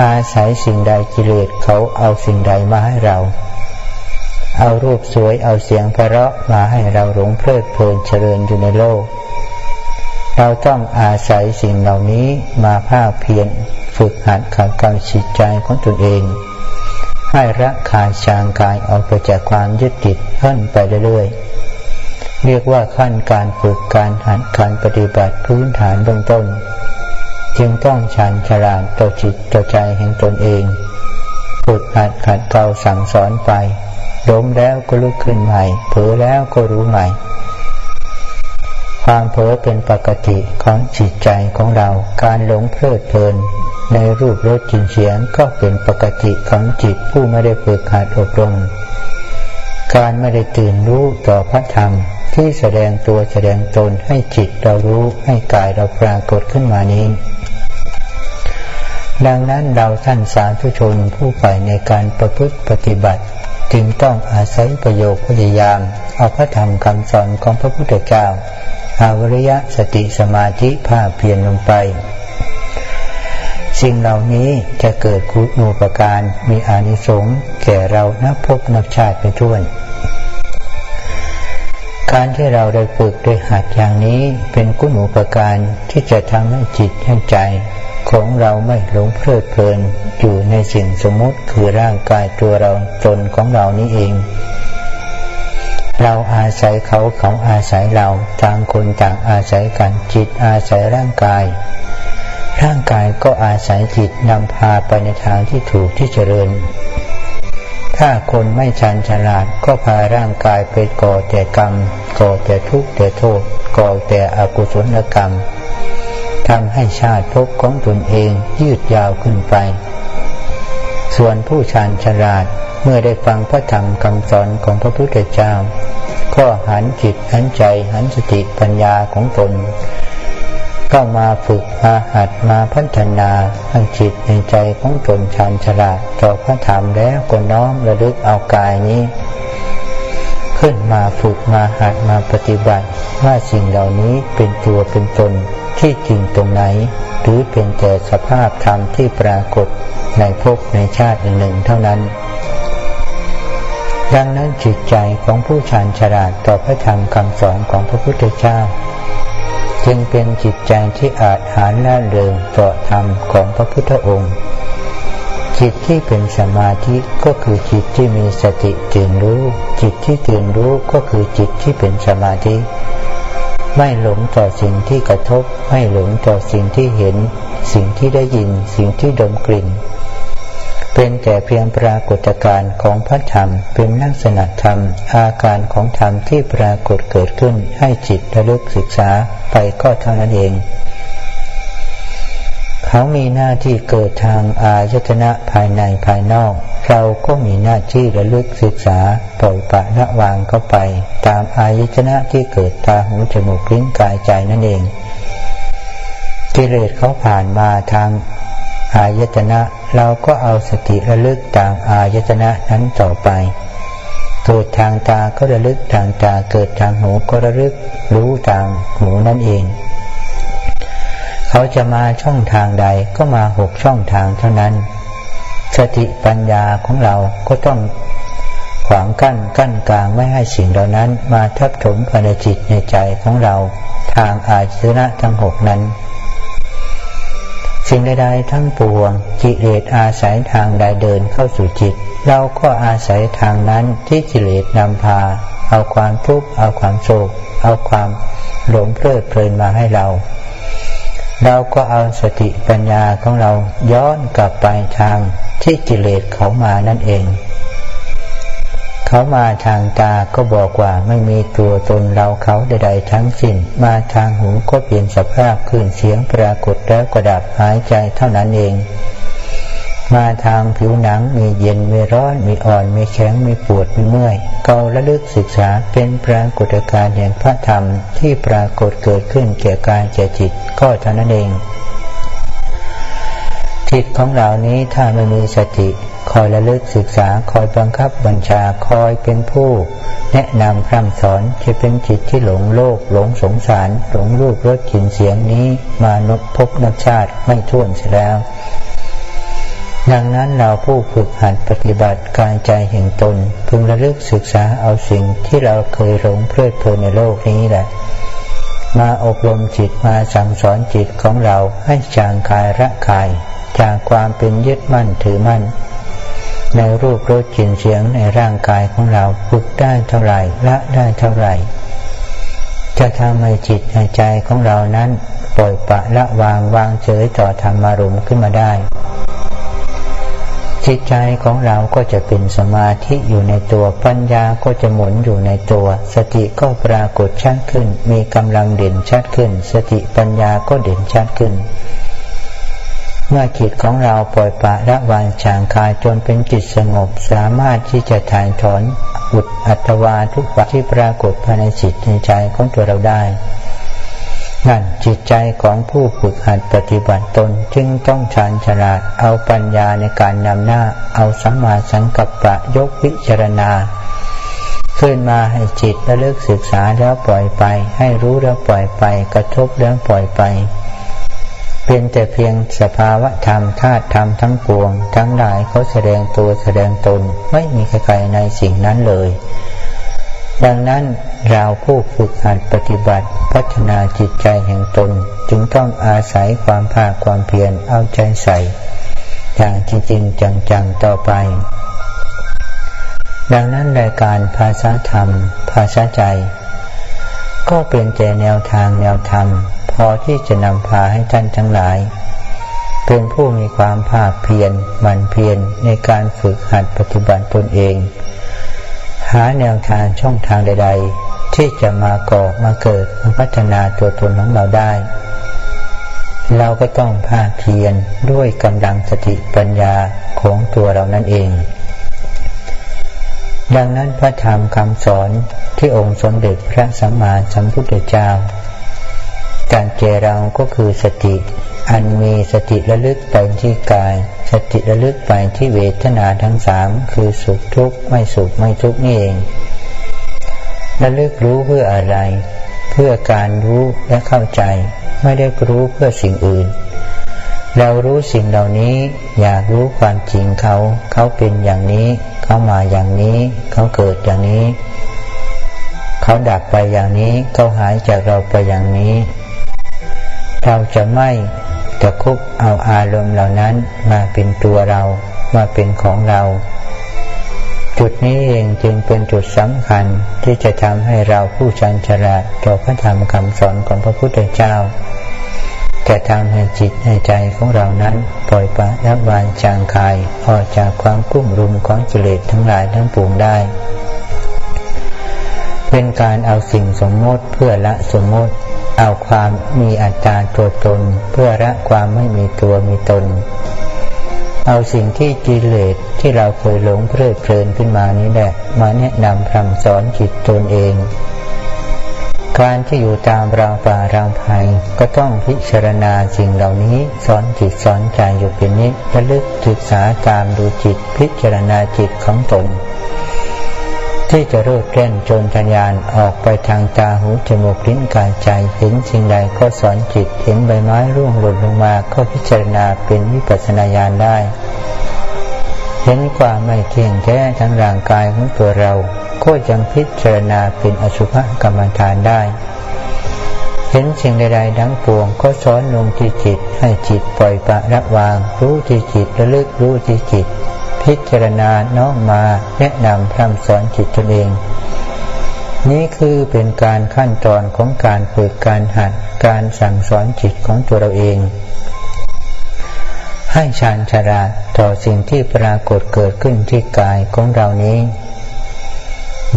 [0.00, 3.18] อาศัยสิ่งใดกิเลสเขาเอาสิ่งใดมาให้เรา
[4.58, 9.02] เอารูปสวยเอาเสียงเพราะมาให้เราหลงเพลิดเพลินเจริญอยู่ในโลก
[10.40, 12.26] เราต้องอาศัยสิ่งเหล่านี้
[12.64, 13.48] มาภาคเพียร
[13.96, 16.22] ฝึกหัดขัดเกลาจิตใจของตนเอง
[17.32, 26.44] ให้ละคายชางกายออกไปจากความยึดติดขึ้นไปเรื่อยๆเรียกว่าขั้นการฝึกการหัดการปฏิบัติพื้นฐานเบื้องต้น
[27.58, 30.64] จึงต้องชันฉลาดต่อจิตต่อใจแห่งตนเอง
[31.66, 33.52] ฝึกหัดขัดเกลาสั่งสอนไป
[34.30, 37.06] ล้มแล้วก็ลุกขึ้นใหม่เผลอแล้วก็รู้ใหม่
[39.10, 41.88] ความเผลอเป็นปกติของจิตใจของเรา
[42.22, 43.34] การหลงเพลิดเพลิน
[43.94, 48.54] ในรูปรสกลิ่นเสียงก็เป็นปกติของจิตผู้ไม่ได้ฝึกหัดอบรม
[49.94, 51.92] การไม่ได้ตื่นรู้ต่อพระธรรม
[52.34, 57.06] ที่แสดงตัวแสดงตนให้จิตเรารู้ให้กายเราปรากฏขึ้นมานี้
[59.26, 63.22] ดังนั้นเราท่านสาธุชนผู้ใฝ่ในการประพฤติปฏิบัติ
[63.72, 65.80] จึงต้องอาศัยประโยคพยายาม
[66.16, 68.26] เอาพระธรรมคำสอนของพระพุทธเจ้า
[69.02, 71.72] อาวิริยะสติสมาธิภาพเพียรลงไป
[73.80, 74.50] สิ่งเหล่านี้
[74.82, 79.54] จะเกิดคุณูปการมีอานิสงส์แก่เรานับพบนับชาติไปทั่ว
[82.12, 85.56] การที่เราได้ฝึกโดยหัดอย่างนี้เป็นกุณูปการ
[85.90, 87.36] ที่จะทำให้จิตให้ใจ
[88.10, 89.78] ของเราไม่หลงเพลิดเพลิน
[90.18, 92.72] อยู่ในสิ่งสมมติคือร่างกายตัวเรา
[93.04, 94.12] ตนของเรานี้เอง
[96.02, 98.08] เราอาศัยเขาเขาอาศัยเรา
[98.42, 101.44] ต่างคนต่างอาศัยกันจิตอาศัยร่างกาย
[102.62, 106.50] ร่างกายก็อาศัยจิตนำพาไปในทางที่ถูกที่เจริญ
[107.98, 111.72] ถ้าคนไม่ชันฉลาดก็พาร่างกายไปก่อแต่กรรม
[112.18, 113.40] ก่อแต่ทุกข์แต่โทษ
[113.78, 115.32] ก่อแต่อกุศลกรรม
[116.48, 118.30] ทำให้ชาติภพของตนเอง
[118.60, 119.54] ยืดยาวขึ้นไป
[121.16, 122.46] ส่วนผู้ชันฉลาด
[122.88, 125.52] เมื่อได้ฟังพระธรรมคำสอนของพระพุทธเจ้า
[126.36, 129.52] ก็หันจิตหันใจหันสติปัญญาของตน
[130.92, 133.30] ก็มาฝึกมาหัดมาพัฒนา
[133.70, 139.02] ทั้งจิตในใจของตนชานฉลาดต่อพระธรรมแล้วก็น้อมระลึกเอากายนี้
[140.58, 142.86] ขึ้นมาฝึกมาหัดมาปฏิบัติ
[143.24, 145.32] ว่าสิ่งเหล่านี้เป็นตัวเป็นตน
[145.78, 146.62] ที่จริงตรงไหน
[147.22, 149.68] หรือเป็นแต่สภาพธรรมที่ปรากฏ
[150.18, 152.00] ในภพในชาติหนึ่งเท่านั้น
[154.14, 158.58] ดังนั้นจิตใจของผู้ชานฉลาดต่อพระธรรมคำสอนของพระพุทธเจ้า
[159.84, 164.32] จึงเป็นจิตใจที่อาจหารละเริงต่อธรรมของพระพุทธองค์
[165.58, 169.42] จิตที่เป็นสมาธิก็คือจิตที่มีสติตื่นรู้
[169.80, 172.56] จิตที่ตื่นรู้ก็คือจิตที่เป็นสมาธิ
[173.76, 177.16] ไม่หลงต่อสิ่งที่กระทบ ไม่หลงต่อสิ่งที่เห็น
[177.72, 179.66] สิ่งที่ได้ยิน สิ่งที่ดมกลิ่น
[180.98, 184.78] เป็นแต่เพียงปรากฏการณ์ของพระธรรม เป็นลักษณะธรรม
[185.14, 189.10] อาการของธรรมที่ปรากฏเกิดขึ้นให้จิตระลึกศึกษา
[189.52, 190.52] ไปก็เท่านั้นเอง
[192.86, 196.52] เขามีหน้าที่เกิดทางอายตนะภายในภายนอก
[196.88, 198.98] เราก็มีหน้าที่ระลึกศึกษา
[199.40, 200.76] ปล่อยปะละวางเข้าไป
[201.26, 204.82] ตามอายตนะที่เกิดตาหูจมูกลิ้นกายใจนั่นเอง
[206.54, 208.08] กิเลสเขาผ่านมาทาง
[208.96, 209.60] อายตนะ
[209.94, 213.28] เราก็เอาสติระลึกตามอายตนะนั้นต่อไป
[214.44, 217.74] เกิดทางตาก็ระลึกทางตา เกิดทางหูก็ระลึก
[218.14, 218.66] รู้ทาง
[218.98, 219.64] หูนั่นเอง
[221.50, 224.74] เขาจะมาช่องทางใดก็มาหกช่องทางเท่านั้น
[225.76, 227.14] สติปัญญาของเรา
[227.48, 227.78] ก็ต้อง
[228.88, 233.54] ขวางกั้นกั้นกลางไม่ให้สิ่งเหล่านั้นมาทับถมภายในจิตในใจของเรา
[234.14, 235.80] ทางอาชนะทั้งหกนั้น
[237.88, 241.94] สิ่งใดๆทั้งปวงกิเลสอาศัยทางใดเดินเข้าสู่จิต
[242.26, 245.20] เราก็อาศัยทางนั้นที่กิเลสนำพา
[245.70, 247.28] เอาความทุกข์เอาความโศก
[247.62, 248.08] เอาความ
[248.68, 250.06] หลงเพลิดเพลินมาให้เรา
[251.44, 253.52] เราก็เอาสติปัญญาของเรา
[253.92, 254.66] ย้อนกลับไป
[254.98, 255.18] ทาง
[255.62, 257.24] ที่กิเลสเขามานั่นเอง
[259.06, 268.74] เขามาทางตาก็บอกว่าไม่มีตัวตนเราเขาใดๆทั้งสิ้น มาทางหูก็เปลี่ยนสภาพขึ้นเสียงปรากฏแล้วก็ดับหายใจเท่านั้นเอง
[270.14, 277.84] มาทางผิวหนังมีเย็นมีร้อนมีอ่อนมีแข็งมีปวดมีเมื่อยเการะลึกศึกษาเป็นปรากฏการณ์แห่งพระธรรม
[278.18, 281.48] ที่ปรากฏเกิดขึ้นแก่กายแก่จิตก็เท่านั้นเอง
[283.90, 285.88] จิตของเรานี้ถ้าไม่มีสติ
[286.30, 289.70] คอยระลึกศึกษาคอยบังคับบัญชาคอยเป็นผู้
[290.32, 295.66] แนะนำคำสอนจะเป็นจิตที่หลงโลก หลงสงสาร หลงรูปรสกลิ่นเสียงนี้
[296.02, 298.36] มานบพบนักชาติไม่ท่วนเสียแล้ว
[300.12, 303.36] ดังนั้นเราผู้ฝึกหัดปฏิบัติกายใจแห่งตน
[303.68, 307.86] พึงระลึกศึกษาเอาสิ่งที่เราเคยหลงเพลิดเพลินในโลกนี้แหละ
[308.98, 313.28] มาอบรมจิตมาสั่งสอนจิตของเราให้จางคายระคาย
[313.80, 315.62] จากความเป็นยึดมั่นถือมั่น
[316.76, 321.54] ในรูปรสกลิ่นเสียงในร่างกายของเราฝึกได้เท่าไหร่ละได้เท่าไหร่
[322.98, 325.10] จะทำให้จิตในใจของเรานั้น
[325.56, 328.72] ปล่อยปะละวางวางเฉยต่อธรรมารมขึ้นมาได้
[330.86, 341.52] จิตใจของเราก็จะเป็นสมาธิอยู่ในตัวปัญญาก็จะหมุนอยู่ในตัว สติก็ปรากฏชัดขึ้น มีกำลังเด่นชัดขึ้น สติปัญญาก็เด่นชัดขึ้น
[343.30, 348.82] เมื่อจิตของเราปล่อยปะละวางจางคายจนเป็นจิตสงบ สามารถที่จะถ่ายถอน
[349.32, 353.22] อุดอัตวาทุกข์ที่ปรากฏภายในจิตในใจของตัวเราได้
[354.68, 360.82] นั่นจิตใจของผู้ฝึกหัดปฏิบัติตนจึงต้องชานฉลาดเอาปัญญาในการนำหน้า
[361.14, 363.70] เอาสัมมาสังกัปปะยกวิจารณา
[365.00, 367.64] ขึ้นมาให้จิตระลึกศึกษาแล้วปล่อยไป
[367.98, 370.42] ให้รู้แล้วปล่อยไป กระทบแล้วปล่อยไป
[371.86, 377.20] เป็นแต่เพียงสภาวะธรรมธาตุธรรมทั้งปวง ทั้งหลายเขาแสดงตัวแสดงตน
[377.52, 379.28] ไม่มีใครในสิ่งนั้นเลย
[380.64, 381.04] ดังนั้น
[381.50, 385.10] เราผู้ฝึกหัดปฏิบัติพัฒนาจิตใจแห่งตน
[385.48, 388.58] จึงต้องอาศัยความภาคความเพียรเอาใจใส่
[389.56, 391.32] อย่างจริงจังๆต่อไป
[393.52, 395.28] ดังนั้นรายการภาษาธรรม
[395.70, 396.22] ภาษาใจ
[397.70, 399.48] ก็เป็นแต่แนวทางแนวธรรม
[399.96, 401.98] พอที่จะนำพาให้ท่านทั้งหลาย
[403.06, 404.72] เป็นผู้มีความภาคเพียร
[405.04, 407.94] มั่นเพียรในการฝึกหัดปฏิบัติตนเอง
[409.32, 410.88] หาแนวทางช่องทางใด
[411.22, 414.92] ๆ ที่จะมาก่อมาเกิดมาพัฒนาตัวตนของเราได้
[416.58, 417.94] เราก็ต้องภาคเพียร
[418.32, 419.94] ด้วยกำลังสติปัญญา
[420.40, 421.48] ของตัวเรานั่นเอง
[423.76, 425.30] ดังนั้นพระธรรมคำสอน
[425.78, 428.28] ที่องค์สมเด็จพระสัมมาสัมพุทธเจ้า
[429.72, 431.34] การเจเราก็คือสติ
[431.90, 434.14] อันมีสติระลึกไปที่กาย
[434.50, 439.36] สติระลึกไปที่เวทนาทั้งสามคือสุขทุกข์ไม่สุขไม่ทุกข์นี่เอง
[441.02, 442.16] ระลึกรู้เพื่ออะไร
[442.92, 444.62] เพื่อการรู้และเข้าใจ
[445.22, 446.66] ไม่ได้รู้เพื่อสิ่งอื่น
[447.78, 448.94] เรารู้สิ่งเหล่านี้
[449.40, 450.76] อยากรู้ความจริงเขา
[451.12, 452.08] เขาเป็นอย่างนี้
[452.44, 453.38] เขามาอย่างนี้
[453.72, 454.64] เขาเกิดอย่างนี้
[456.22, 459.14] เขาดับไปอย่างนี้ เขาหายจากเราไปอย่างนี้
[460.66, 461.30] เราจะไม่
[462.00, 463.74] ตะคุบเอาอารมณ์เหล่านั้น
[464.10, 465.02] มาเป็นตัวเรา
[465.54, 466.42] มาเป็นของเรา
[467.98, 470.04] จุดนี้เองจึงเป็นจุดสำคัญ
[470.44, 474.74] ที่จะทำให้เราผู้ชันฉลาดต่อพระธรรมคำสอนของพระพุทธเจ้า
[476.08, 478.14] จะทำให้จิตในใจของเรานั้น
[478.48, 483.56] ปล่อยปละละวางจางคายออกจากความกุ้มรุมของกิเลสทั้งหลายทั้งปวงได้
[485.90, 488.54] เป็นการเอาสิ่งสมมติเพื่อละสมมติ
[488.98, 491.00] เอาความมีอัตตาตัวตน
[491.32, 493.24] เพื่อละความไม่มีตัวมีตน
[494.66, 500.94] เอาสิ่งที่กิเลสที่เราเคยหลงเพลิดเพลินขึ้นมานี้แหละ มาแนะนำคำสอนจิตตนเอง
[502.60, 504.66] การที่อยู่ตามราวป่าราวภัย
[504.98, 512.66] ก็ต้องพิจารณาสิ่งเหล่านี้สอนจิตสอนใจอยู่เป็นนิดระลึกศึกษาตามดูจิตพิจารณาจิตของตน
[514.30, 524.36] ที่จะโรดแล่นจนทยานออกไปทางตาหูจมูกลิ้นกายใจเห็นสิ่งใดก็สอนจิตเห็นใบไม้ร่วงหล่นลงมาก็พิจารณาเป็นวิปัสสนาญาณได้
[526.04, 528.92] เห็นความไม่เที่ยงแท้ทั้งร่างกายของตัวเรา
[529.44, 532.40] ก็ยังพิจารณาเป็นอสุภกรรมฐานได้
[533.90, 540.46] เห็นสิ่งใดๆทั้งปวงก็สอนลงที่จิตให้จิตปล่อยปะระวาง รู้ที่จิตระลึกรู้ที่จิต
[541.06, 542.44] พิจารณาน้อมมา
[542.78, 544.48] แนะนำพร่ำสอนจิตตนเอง
[545.90, 549.12] นี้คือเป็นการขั้นตอนของการฝึกการหัด
[549.46, 551.38] การสั่งสอนจิตของตัวเราเอง
[553.52, 557.98] ให้ชาญฉลาดต่อสิ่งที่ปรากฏเกิดขึ้นที่กายของเรานี้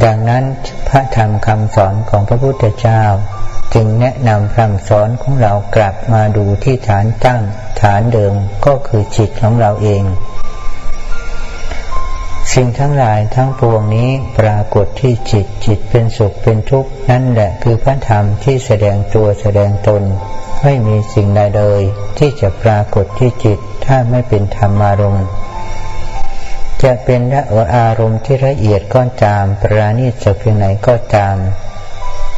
[0.04, 0.44] ดังนั้น
[0.88, 3.04] พระธรรมคำสอนของพระพุทธเจ้า
[3.74, 7.42] จึงแนะนำคำสอนของเรากลับมาดูที่ฐานตั้ง
[7.82, 8.34] ฐานเดิม
[8.66, 10.04] ก็คือจิตของเราเอง
[12.54, 14.10] สิ่งทั้งหลายทั้งปวงนี้
[14.40, 20.04] ปรากฏที่จิตจิตเป็นสุขเป็นทุกข์นั่นแหละคือพระธรรมที่แสดงตัวแสดงตน
[20.64, 21.82] ไม่มีสิ่งใดเลย
[22.18, 25.28] ที่จะปรากฏที่จิตถ้าไม่เป็นธรรมารมณ์
[26.84, 27.44] จะเป็นละ
[27.78, 31.36] อารมณ์ที่ละเอียดก็ตาม ปราณีตจะเพียงไหนก็ตาม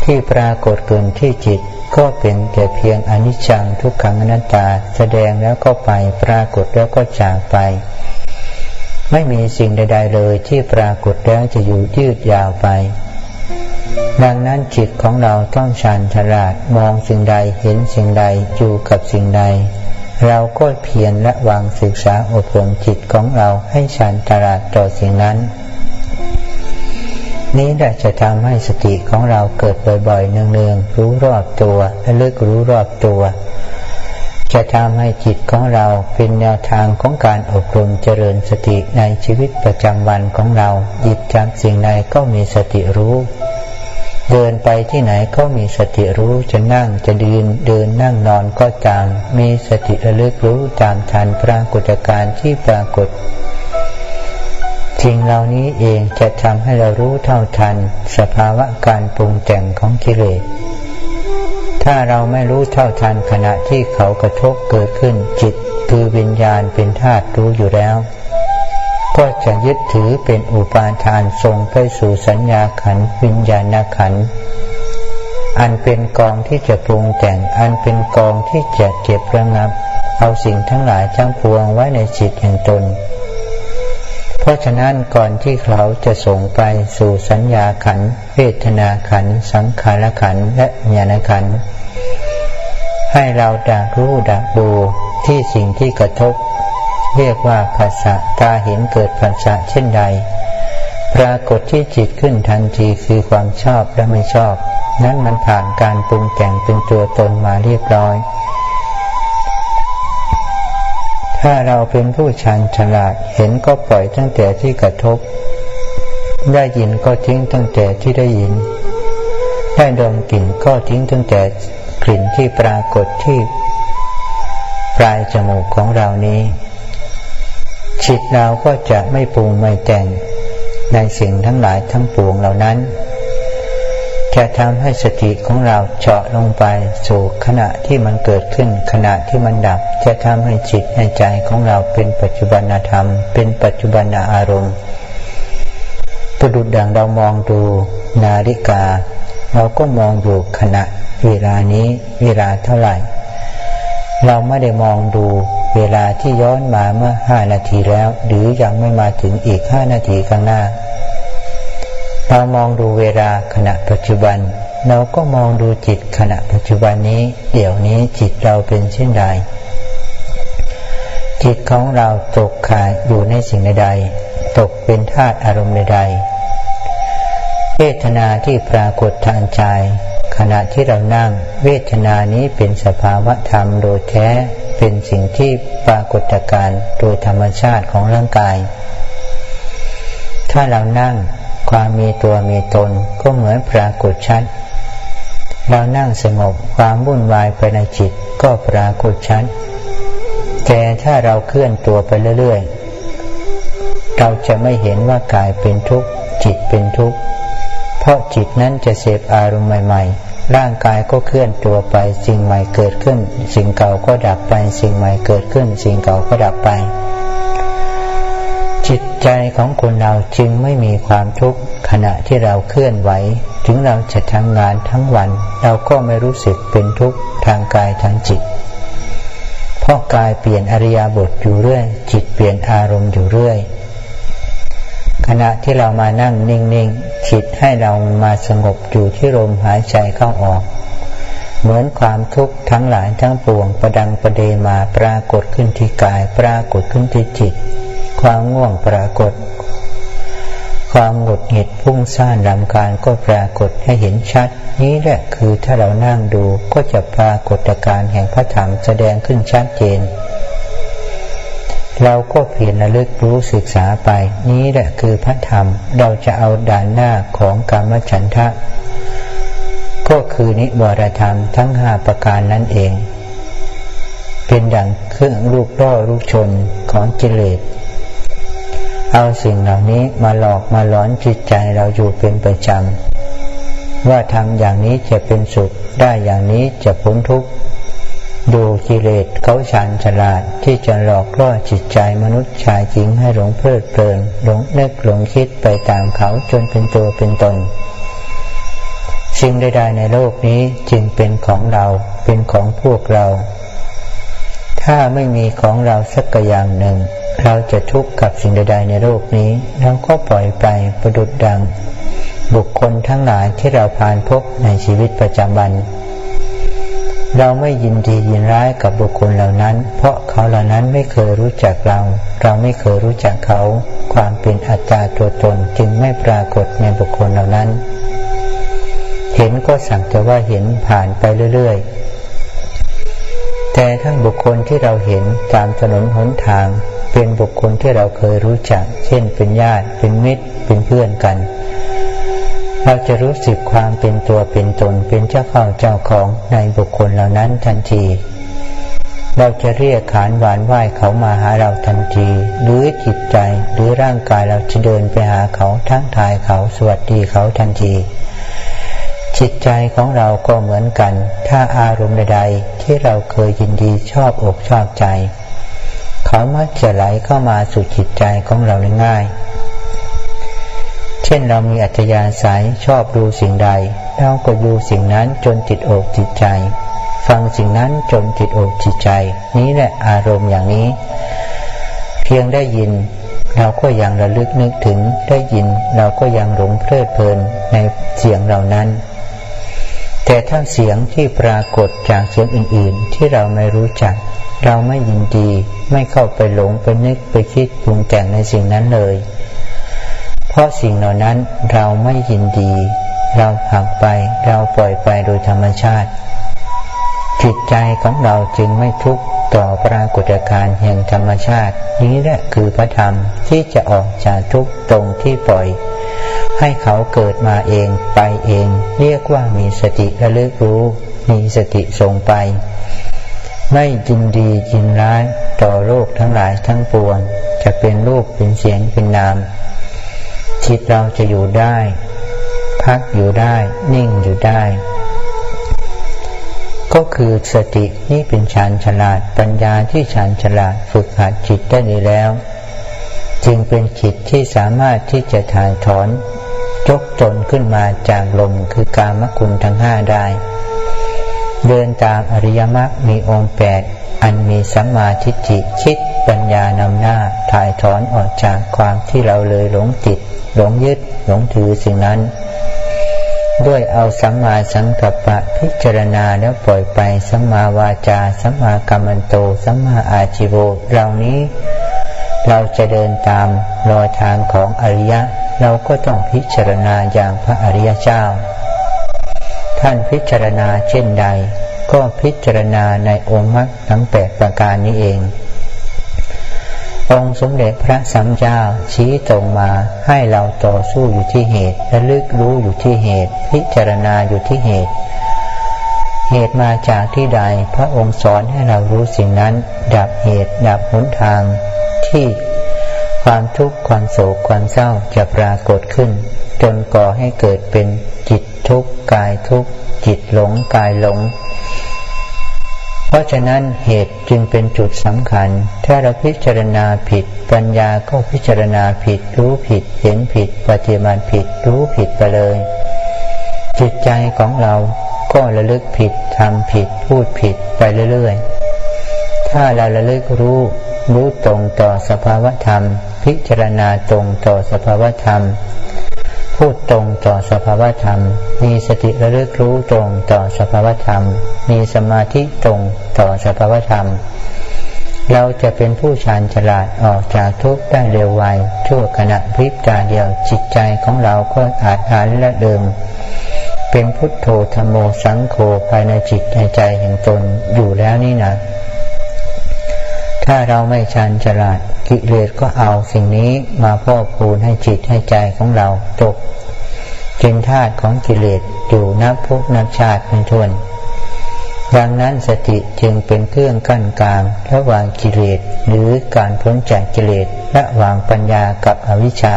[0.03, 1.59] ที่ปรากฏเกินที่จิต
[1.95, 5.89] ก็เป็นแต่เพียงอนิจจังทุกขังอนัตตา แสดงแล้วก็ไป
[6.23, 7.57] ปรากฏแล้วก็จากไป
[9.11, 12.67] ไม่มีสิ่งใด ๆ เลยที่ปรากฏแล้วจะอยู่ยืดยาวไป
[14.23, 19.43] ดังนั้นจิตของเราต้องชาญฉลาดมองสิ่งใดเห็นสิ่งใดอยู่กับสิ่งใด
[20.27, 25.37] เราก็เพียรละวังศึกษาอบรมจิตของเราให้ชาญฉลาดต่อสิ่งนั้น
[27.57, 29.75] นี้แหละจะทำให้สติของเราเกิด
[30.07, 33.21] บ่อยๆเนืองๆรู้รอบตัวและลึกรู้รอบตัว
[34.53, 40.69] จะทำให้จิตของเราเป็นแนวทางของการอบรมเจริญสติในชีวิตประจำวันของเรา
[41.01, 43.15] หยิบจับสิ่งใดก็มีสติรู้
[44.31, 49.05] เดินไปที่ไหนก็มีสติรู้จะนั่งจะเดินเดินนั่งนอนก็ตาม
[49.37, 53.07] มีสติระลึกรู้ตามทันปรากฏการณ์ที่ปรากฏ
[55.03, 57.75] สิ่งเหล่านี้เองจะทำให้เรารู้เท่าทัน
[58.17, 60.41] สภาวะการปรุงแต่งของกิเลส
[61.83, 65.55] ถ้าเราไม่รู้เท่าทันขณะที่เขากระทบเกิดขึ้นจิต
[65.89, 67.95] คือวิญญาณเป็นธาตุรู้อยู่แล้ว
[69.17, 74.13] ก็จะยึดถือเป็นอุปาทานทรงไปสู่สัญญาขันวิญญาณขัน
[75.59, 79.69] อันเป็นกองที่จะปรุงแต่งอันเป็นกองที่จะเก็บระงับ
[80.19, 82.83] เอาสิ่งทั้งหลายทั้งปวงไว้ในจิตแห่งตน
[84.41, 86.61] เพราะฉะนั้นก่อนที่เขาจะส่งไป
[86.97, 87.99] สู่สัญญาขัน
[88.35, 91.45] เวทนาขันสังขารขันและญาณขัน
[93.13, 94.69] ให้เราดักรู้ดักดู
[95.25, 96.33] ที่สิ่งที่กระทบ
[97.17, 100.01] เรียกว่าภาษาตาเห็นเกิดภาษาเช่นใด
[101.15, 104.55] ปรากฏที่จิตขึ้นทันทีคือความชอบและไม่ชอบ
[105.03, 108.15] นั้นมันผ่านการปรุงแต่งเป็นตัวตนมาเรียบร้อย
[111.41, 115.17] ถ้าเราเป็นผู้ชันฉลาดเห็นก็ปล่อยตั้งแต่ที่กระทบ
[116.53, 118.53] ได้ยินก็ทิ้งตั้งแต่ที่ได้ยิน
[119.75, 121.41] ได้ดมกลิ่นก็ทิ้งตั้งแต่
[122.03, 123.39] กลิ่นที่ปรากฏที่
[124.97, 126.41] ปลายจมูกของเรานี้
[128.05, 130.05] จิตเราก็จะไม่ปรุงไม่แต่ง
[130.93, 132.77] ในสิ่งทั้งหลายทั้งปวงเหล่านั้น
[134.35, 136.63] จะทำให้สติของเราเจาะลงไป
[137.07, 144.73] สู่ขณะที่มันเกิดขึ้น ขณะที่มันดับ จะทำให้จิตในใจของเราเป็นปัจจุบันธรรม เป็นปัจจุบันอารมณ์
[146.39, 147.61] ประดุดดังเรามองดู
[148.23, 148.83] นาฬิกา
[149.53, 150.83] เราก็มองอยู่ขณะ
[151.25, 151.87] เวลานี้
[152.23, 152.95] เวลาเท่าไหร่
[154.25, 155.25] เราไม่ได้มองดู
[155.75, 160.61] เวลาที่ย้อนมาเมื่อห้านาทีแล้ว หรือยังไม่มาถึงอีกห้านาทีข้างหน้า
[162.33, 164.37] เรามองดูเวลาขณะปัจจุบัน
[164.87, 167.21] เราก็มองดูจิตขณะปัจจุบันนี้
[167.53, 169.25] เดี๋ยวนี้จิตเราเป็นเช่นใด
[171.43, 173.87] จิตของเราตกขาดอยู่ในสิ่งใด
[174.57, 175.99] ตกเป็นธาตุอารมณ์ใด
[177.77, 179.63] เวทนาที่ปรากฏทางใจ
[180.37, 181.31] ขณะที่เรานั่ง
[181.63, 184.29] เวทนานี้เป็นสภาวะธรรมโดยแท้
[184.77, 185.51] เป็นสิ่งที่
[185.87, 188.57] ปรากฏการโดยธรรมชาติของร่างกาย
[190.51, 191.15] ถ้าเรานั่ง
[191.71, 192.89] ความมีตัวมีตน
[193.21, 194.43] ก็เหมือนปรากฏชัด
[195.69, 199.43] เรานั่งสงบความวุ่นวายไปในจิตก็ปรากฏชัด
[200.65, 206.07] แต่ถ้าเราเคลื่อนตัวไปเรื่อยๆ เราจะไม่เห็นว่ากายเป็นทุกข์
[206.43, 207.17] จิตเป็นทุกข์
[207.99, 211.95] เพราะจิตนั้นจะเสพอารมณ์ใหม่ๆ ร่างกายก็เคลื่อนตัวไป
[212.25, 213.17] สิ่งใหม่เกิดขึ้น
[213.55, 216.69] สิ่งเก่าก็ดับไป สิ่งใหม่เกิดขึ้น สิ่งเก่าก็ดับไป
[219.23, 221.59] ใจของคนเราจึงไม่มีความทุกข์
[221.89, 223.11] ขณะที่เราเคลื่อนไหว
[223.65, 225.29] ถึงเราจะทำงานทั้งวัน
[225.63, 228.41] เราก็ไม่รู้สึกเป็นทุกข์ทางกายทางจิต
[229.79, 233.57] เพราะกายเปลี่ยนอริยบทอยู่เรื่อย จิตเปลี่ยนอารมณ์อยู่เรื่อย
[235.27, 237.91] ขณะที่เรามานั่งนิ่งๆจิตให้เรา
[238.23, 240.61] มาสงบอยู่ที่ลมหายใจเข้าออก
[241.61, 247.53] เหมือนความทุกข์ทั้งหลายทั้งปวงประดังประเดมาปรากฏขึ้นที่กายปรากฏขึ้นที่จิต
[248.21, 249.33] ความง่วงปรากฏ
[250.93, 254.49] ความหงุดหงิดพุ่งซ่านรำคาญก็ปรากฏให้เห็นชัด
[254.81, 256.43] นี้แหละคือถ้าเรานั่งดู
[256.73, 259.99] ก็จะปรากฏการแห่งพระธรรมแสดงขึ้นชัดเจน
[262.03, 264.09] เราก็เพียรระลึกรู้ศึกษาไป
[264.49, 265.67] นี้แหละคือพระธรรม
[265.97, 268.47] เราจะเอาด่านหน้าของกรรมฉันทะ
[270.09, 272.91] ก็คือนิวรธรรมทั้งห้าประการนั่นเอง
[274.47, 276.49] เป็นดังเครื่องลูกล่อลูกชน
[276.91, 277.59] ของกิเลส
[279.15, 287.47] เอาสิ่งเหล่านี้มาหลอกมาหลอนจิตใจเราอยู่เป็นประจำว่าทำอย่างนี้จะเป็นสุข ได้อย่างนี้จะพ้นทุกข์
[288.53, 297.55] ดูกิเลสเขาชานฉลาดที่จะหลอกล่อจิตใจมนุษย์ชายหญิงให้หลงเพลิดเพลินหลงนึกหลงคิดไปตามเขาจนเป็นตัวเป็นตน
[299.39, 301.85] สิ่งใดๆในโลกนี้จึงเป็นของเรา
[302.25, 303.25] เป็นของพวกเรา
[304.83, 306.97] ถ้าไม่มีของเราสักอย่างหนึ่ง
[307.43, 309.49] เราจะทุกข์กับสิ่งใดๆในโลกนี้
[309.81, 310.65] เราก็ปล่อยไป
[311.01, 311.59] ประดุดดัง
[312.55, 315.71] บุคคลทั้งหลายที่เราผ่านพบในชีวิตประจำวัน
[317.37, 321.99] เราไม่ยินดียินร้ายกับบุคคลเหล่านั้น เพราะเขาเหล่านั้นไม่เคยรู้จักเรา
[322.41, 323.61] เราไม่เคยรู้จักเขา
[324.13, 327.67] ความเป็นอัตตาตัวตนจึงไม่ปรากฏในบุคคลเหล่านั้น
[329.35, 331.23] เห็นก็สักแต่ว่าเห็นผ่านไป
[331.53, 332.10] เรื่อยๆ
[333.83, 335.23] แต่ถ้าบุคคลที่เราเห็น
[335.53, 336.67] ตามถนนหนทาง
[337.13, 341.37] เป็นบุคคลที่เราเคยรู้จัก เช่นเป็นญาติ เป็นมิตร เป็นเพื่อนกัน
[342.83, 348.03] เราจะรู้สึกความเป็นตัวเป็นตน เป็นเจ้าข้าเจ้าของในบุคคลเหล่านั้นทันที
[349.37, 352.29] เราจะเรียกขานหวานไหว้เขามาหาเราทันที
[352.63, 353.37] หรือจิตใจ
[353.73, 357.93] หรือร่างกายเราจะเดินไปหาเขาทั้งทายเขาสวัสดีเขาทันที
[359.43, 361.13] จิตใจของเราก็เหมือนกัน
[361.47, 365.05] ถ้าอารมณ์ใดๆที่เราเคยยินดีชอบอกชอบใจ
[366.25, 368.75] เขามักจะไหลเข้ามาสู่จิตใจของเรา
[369.05, 369.23] ง่าย
[371.23, 373.69] เช่นเรามีอัจยาสายชอบดูสิ่งใด
[374.19, 376.45] เราก็ดูสิ่งนั้นจนติดอกติดใจ
[377.27, 379.09] ฟังสิ่งนั้นจนติดอกติดใจ
[379.57, 380.87] นี้แหละอารมณ์อย่างนี้
[382.23, 382.91] เพียงได้ยิน
[383.57, 385.67] เราก็ยังระลึกนึกถึงได้ยิน
[385.97, 387.37] เราก็ยังหลงเพลิดเพลิน
[387.71, 387.77] ใน
[388.17, 388.89] เสียงเหล่านั้น
[390.25, 394.15] แต่ถ้าเสียงที่ปรากฏจากเสียงอื่น ๆ ที่เราไม่รู้จัก
[394.65, 395.49] เราไม่ยินดี
[395.91, 399.15] ไม่เข้าไปหลงไปนึกไปคิดปรุงแต่งในสิ่งนั้นเลย
[400.49, 401.37] เพราะสิ่งเหล่านั้น
[401.73, 402.73] เราไม่ยินดี
[403.37, 404.05] เราหักไป
[404.45, 406.09] เราปล่อยไปโดยธรรมชาติ
[407.43, 409.23] จิตใจของเราจึงไม่ทุกข์
[409.55, 413.13] ต่อปรากฏการณ์แห่งธรรมชาติ นี้แหละคือพระธรรม
[413.49, 415.67] ที่จะออกจากทุกข์ตรงที่ปล่อย
[416.63, 418.67] ให้เขาเกิดมาเองไปเอง
[418.99, 420.81] เรียกว่ามีสติระลึกรู้
[421.29, 422.33] มีสติทรงไป
[423.73, 425.23] ไม่ยินดียินร้าย
[425.61, 427.17] ต่อโลกทั้งหลายทั้งปวง
[427.63, 429.37] จะเป็นรูปเป็นเสียงเป็นนาม
[430.65, 431.75] จิตเราจะอยู่ได้
[432.83, 433.55] พักอยู่ได้
[433.93, 434.61] นิ่งอยู่ได้
[436.93, 442.29] ก็คือสตินี่เป็นฌานฉลาดปัญญาที่ฌานฉลาดฝึกหัดจิตได้ดีแล้ว
[443.45, 446.09] จึงเป็นจิตที่สามารถที่จะถ่ายถอน
[446.89, 450.25] ยกตนขึ้นมาจากลมคือกามคุณทั้งห้าได้
[451.67, 453.81] เดินตามอริยมรรคมีองค์แปด
[454.23, 457.17] อันมีสัมมาทิฏฐิคิดปัญญานำหน้า
[457.51, 460.19] ถ่ายถอนออกจากความที่เราเลยหลงติด
[460.55, 462.19] หลงยึด หลงถือสิ่งนั้น
[463.67, 470.55] ด้วยเอาสัมมาสังกัปปะพิจารณาแล้วปล่อยไปสัมมาวาจาสัมมากรรมโตสัมมาอาชิโว
[470.91, 471.39] เหล่านี้
[472.49, 473.47] เราจะเดินตาม
[473.91, 475.21] รอยทางของอริยะ
[475.61, 478.23] เราก็ต้องพิจารณาอย่างพระอริยเจ้า
[479.79, 481.25] ท่านพิจารณาเช่นใด
[481.91, 485.19] ก็พิจารณาในองค์มรรคทั้งแปดประการนี้เอง
[487.11, 488.59] องค์สมเด็จพระสัมเจ้า
[488.93, 489.71] ชี้ตรงมา
[490.07, 494.91] ให้เราต่อสู้อยู่ที่เหตุและลึกรู้อยู่ที่เหตุ พิจารณาอยู่ที่เหตุ
[496.31, 497.41] เหตุมาจากที่ใด
[497.75, 499.53] พระองค์สอนให้เรารู้สิ่งนั้น
[499.95, 501.41] ดับเหตุดับหนทาง
[502.11, 502.27] ที่
[503.23, 506.11] ความทุกข์ความโศกความเศร้าจะปรากฏขึ้น
[506.61, 507.87] จนก่อให้เกิดเป็น
[508.29, 509.69] จิตทุกข์กายทุกข์
[510.05, 511.19] จิตหลงกายหลง
[513.07, 515.49] เพราะฉะนั้นเหตุจึงเป็นจุดสำคัญ
[515.85, 522.57] ถ้าเราพิจารณาผิด ปัญญาก็พิจารณาผิด รู้ผิด เห็นผิด ปฏิบัติผิด รู้ผิดไปเลย
[523.79, 524.75] จิตใจของเรา
[525.33, 527.81] ก็ระลึกผิดทำผิดพูดผิดไป
[528.11, 530.59] เรื่อยๆ ถ้าเราระลึกรู้
[531.13, 532.83] รู้ตรงต่อสภาวธรรม
[533.23, 535.41] พิจารณาตรงต่อสภาวธรรม
[536.57, 538.19] พูดตรงต่อสภาวธรรม
[538.63, 541.23] มีสติระลึกรู้ตรงต่อสภาวธรรม
[541.69, 542.79] มีสมาธิตรง
[543.19, 544.07] ต่อสภาวธรรม
[545.33, 548.43] เราจะเป็นผู้ชาญฉลาดออกจากทุกข์ได้เร็วไว
[548.87, 552.81] ชั่วขณะพริบตาเดียวจิตใจของเราก็อาจหานและเดิม
[553.91, 555.55] เป็นพุทโธธรรมโมสังโฆ
[555.89, 557.41] ภายในจิตในใจแห่งตน
[557.73, 558.53] อยู่แล้วนี่นะ
[560.45, 563.51] ถ้าเราไม่ชันฉลาดกิเลสก็เอาสิ่งนี้
[563.83, 565.87] มาพ่อคูณให้จิตให้ใจของเรา
[566.21, 566.35] ตก
[567.39, 570.69] เป็นธาตุของกิเลสอยู่นับพบนับชาติเป็นทวน
[571.97, 579.55] ดังนั้นสติจึงเป็นเครื่องกั้นกลางระหว่างกิเลสหรือการพ้นจากกิเลสระหว่างปัญญากับอวิชชา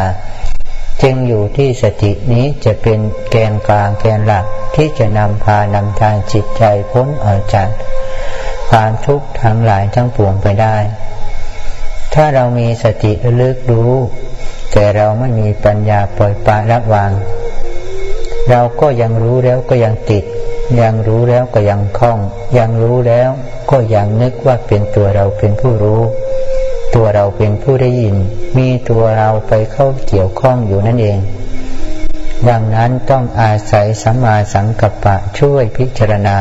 [1.03, 2.99] จึงอยู่ที่สตินี้จะเป็น
[3.31, 4.45] แกนกลางแกนหลัก
[4.77, 7.69] ที่จะนำพานำทางจิตใจพ้นออกจาก
[8.71, 10.77] ความทุกข์ทั้งหลายทั้งปวงไปได้
[12.15, 13.93] ถ้าเรามีสติระลึกรู้
[14.73, 17.13] แต่เราไม่มีปัญญาปล่อยปละระวาง
[18.51, 20.25] เราก็ยังรู้แล้วก็ยังติด
[20.81, 22.19] ยังรู้แล้วก็ยังคล้อง
[22.59, 23.31] ยังรู้แล้ว
[23.71, 26.03] ก็ยังนึกว่าเป็นตัวเราเป็นผู้รู้
[26.95, 28.17] ตัวเราเป็นผู้ได้ยิน
[28.59, 31.19] มีตัวเราไปเข้าเกี่ยวข้องอยู่นั่นเอง
[32.49, 36.39] ดังนั้นต้องอาศัยสัมมาสังกัปปะช่วยพิจารณา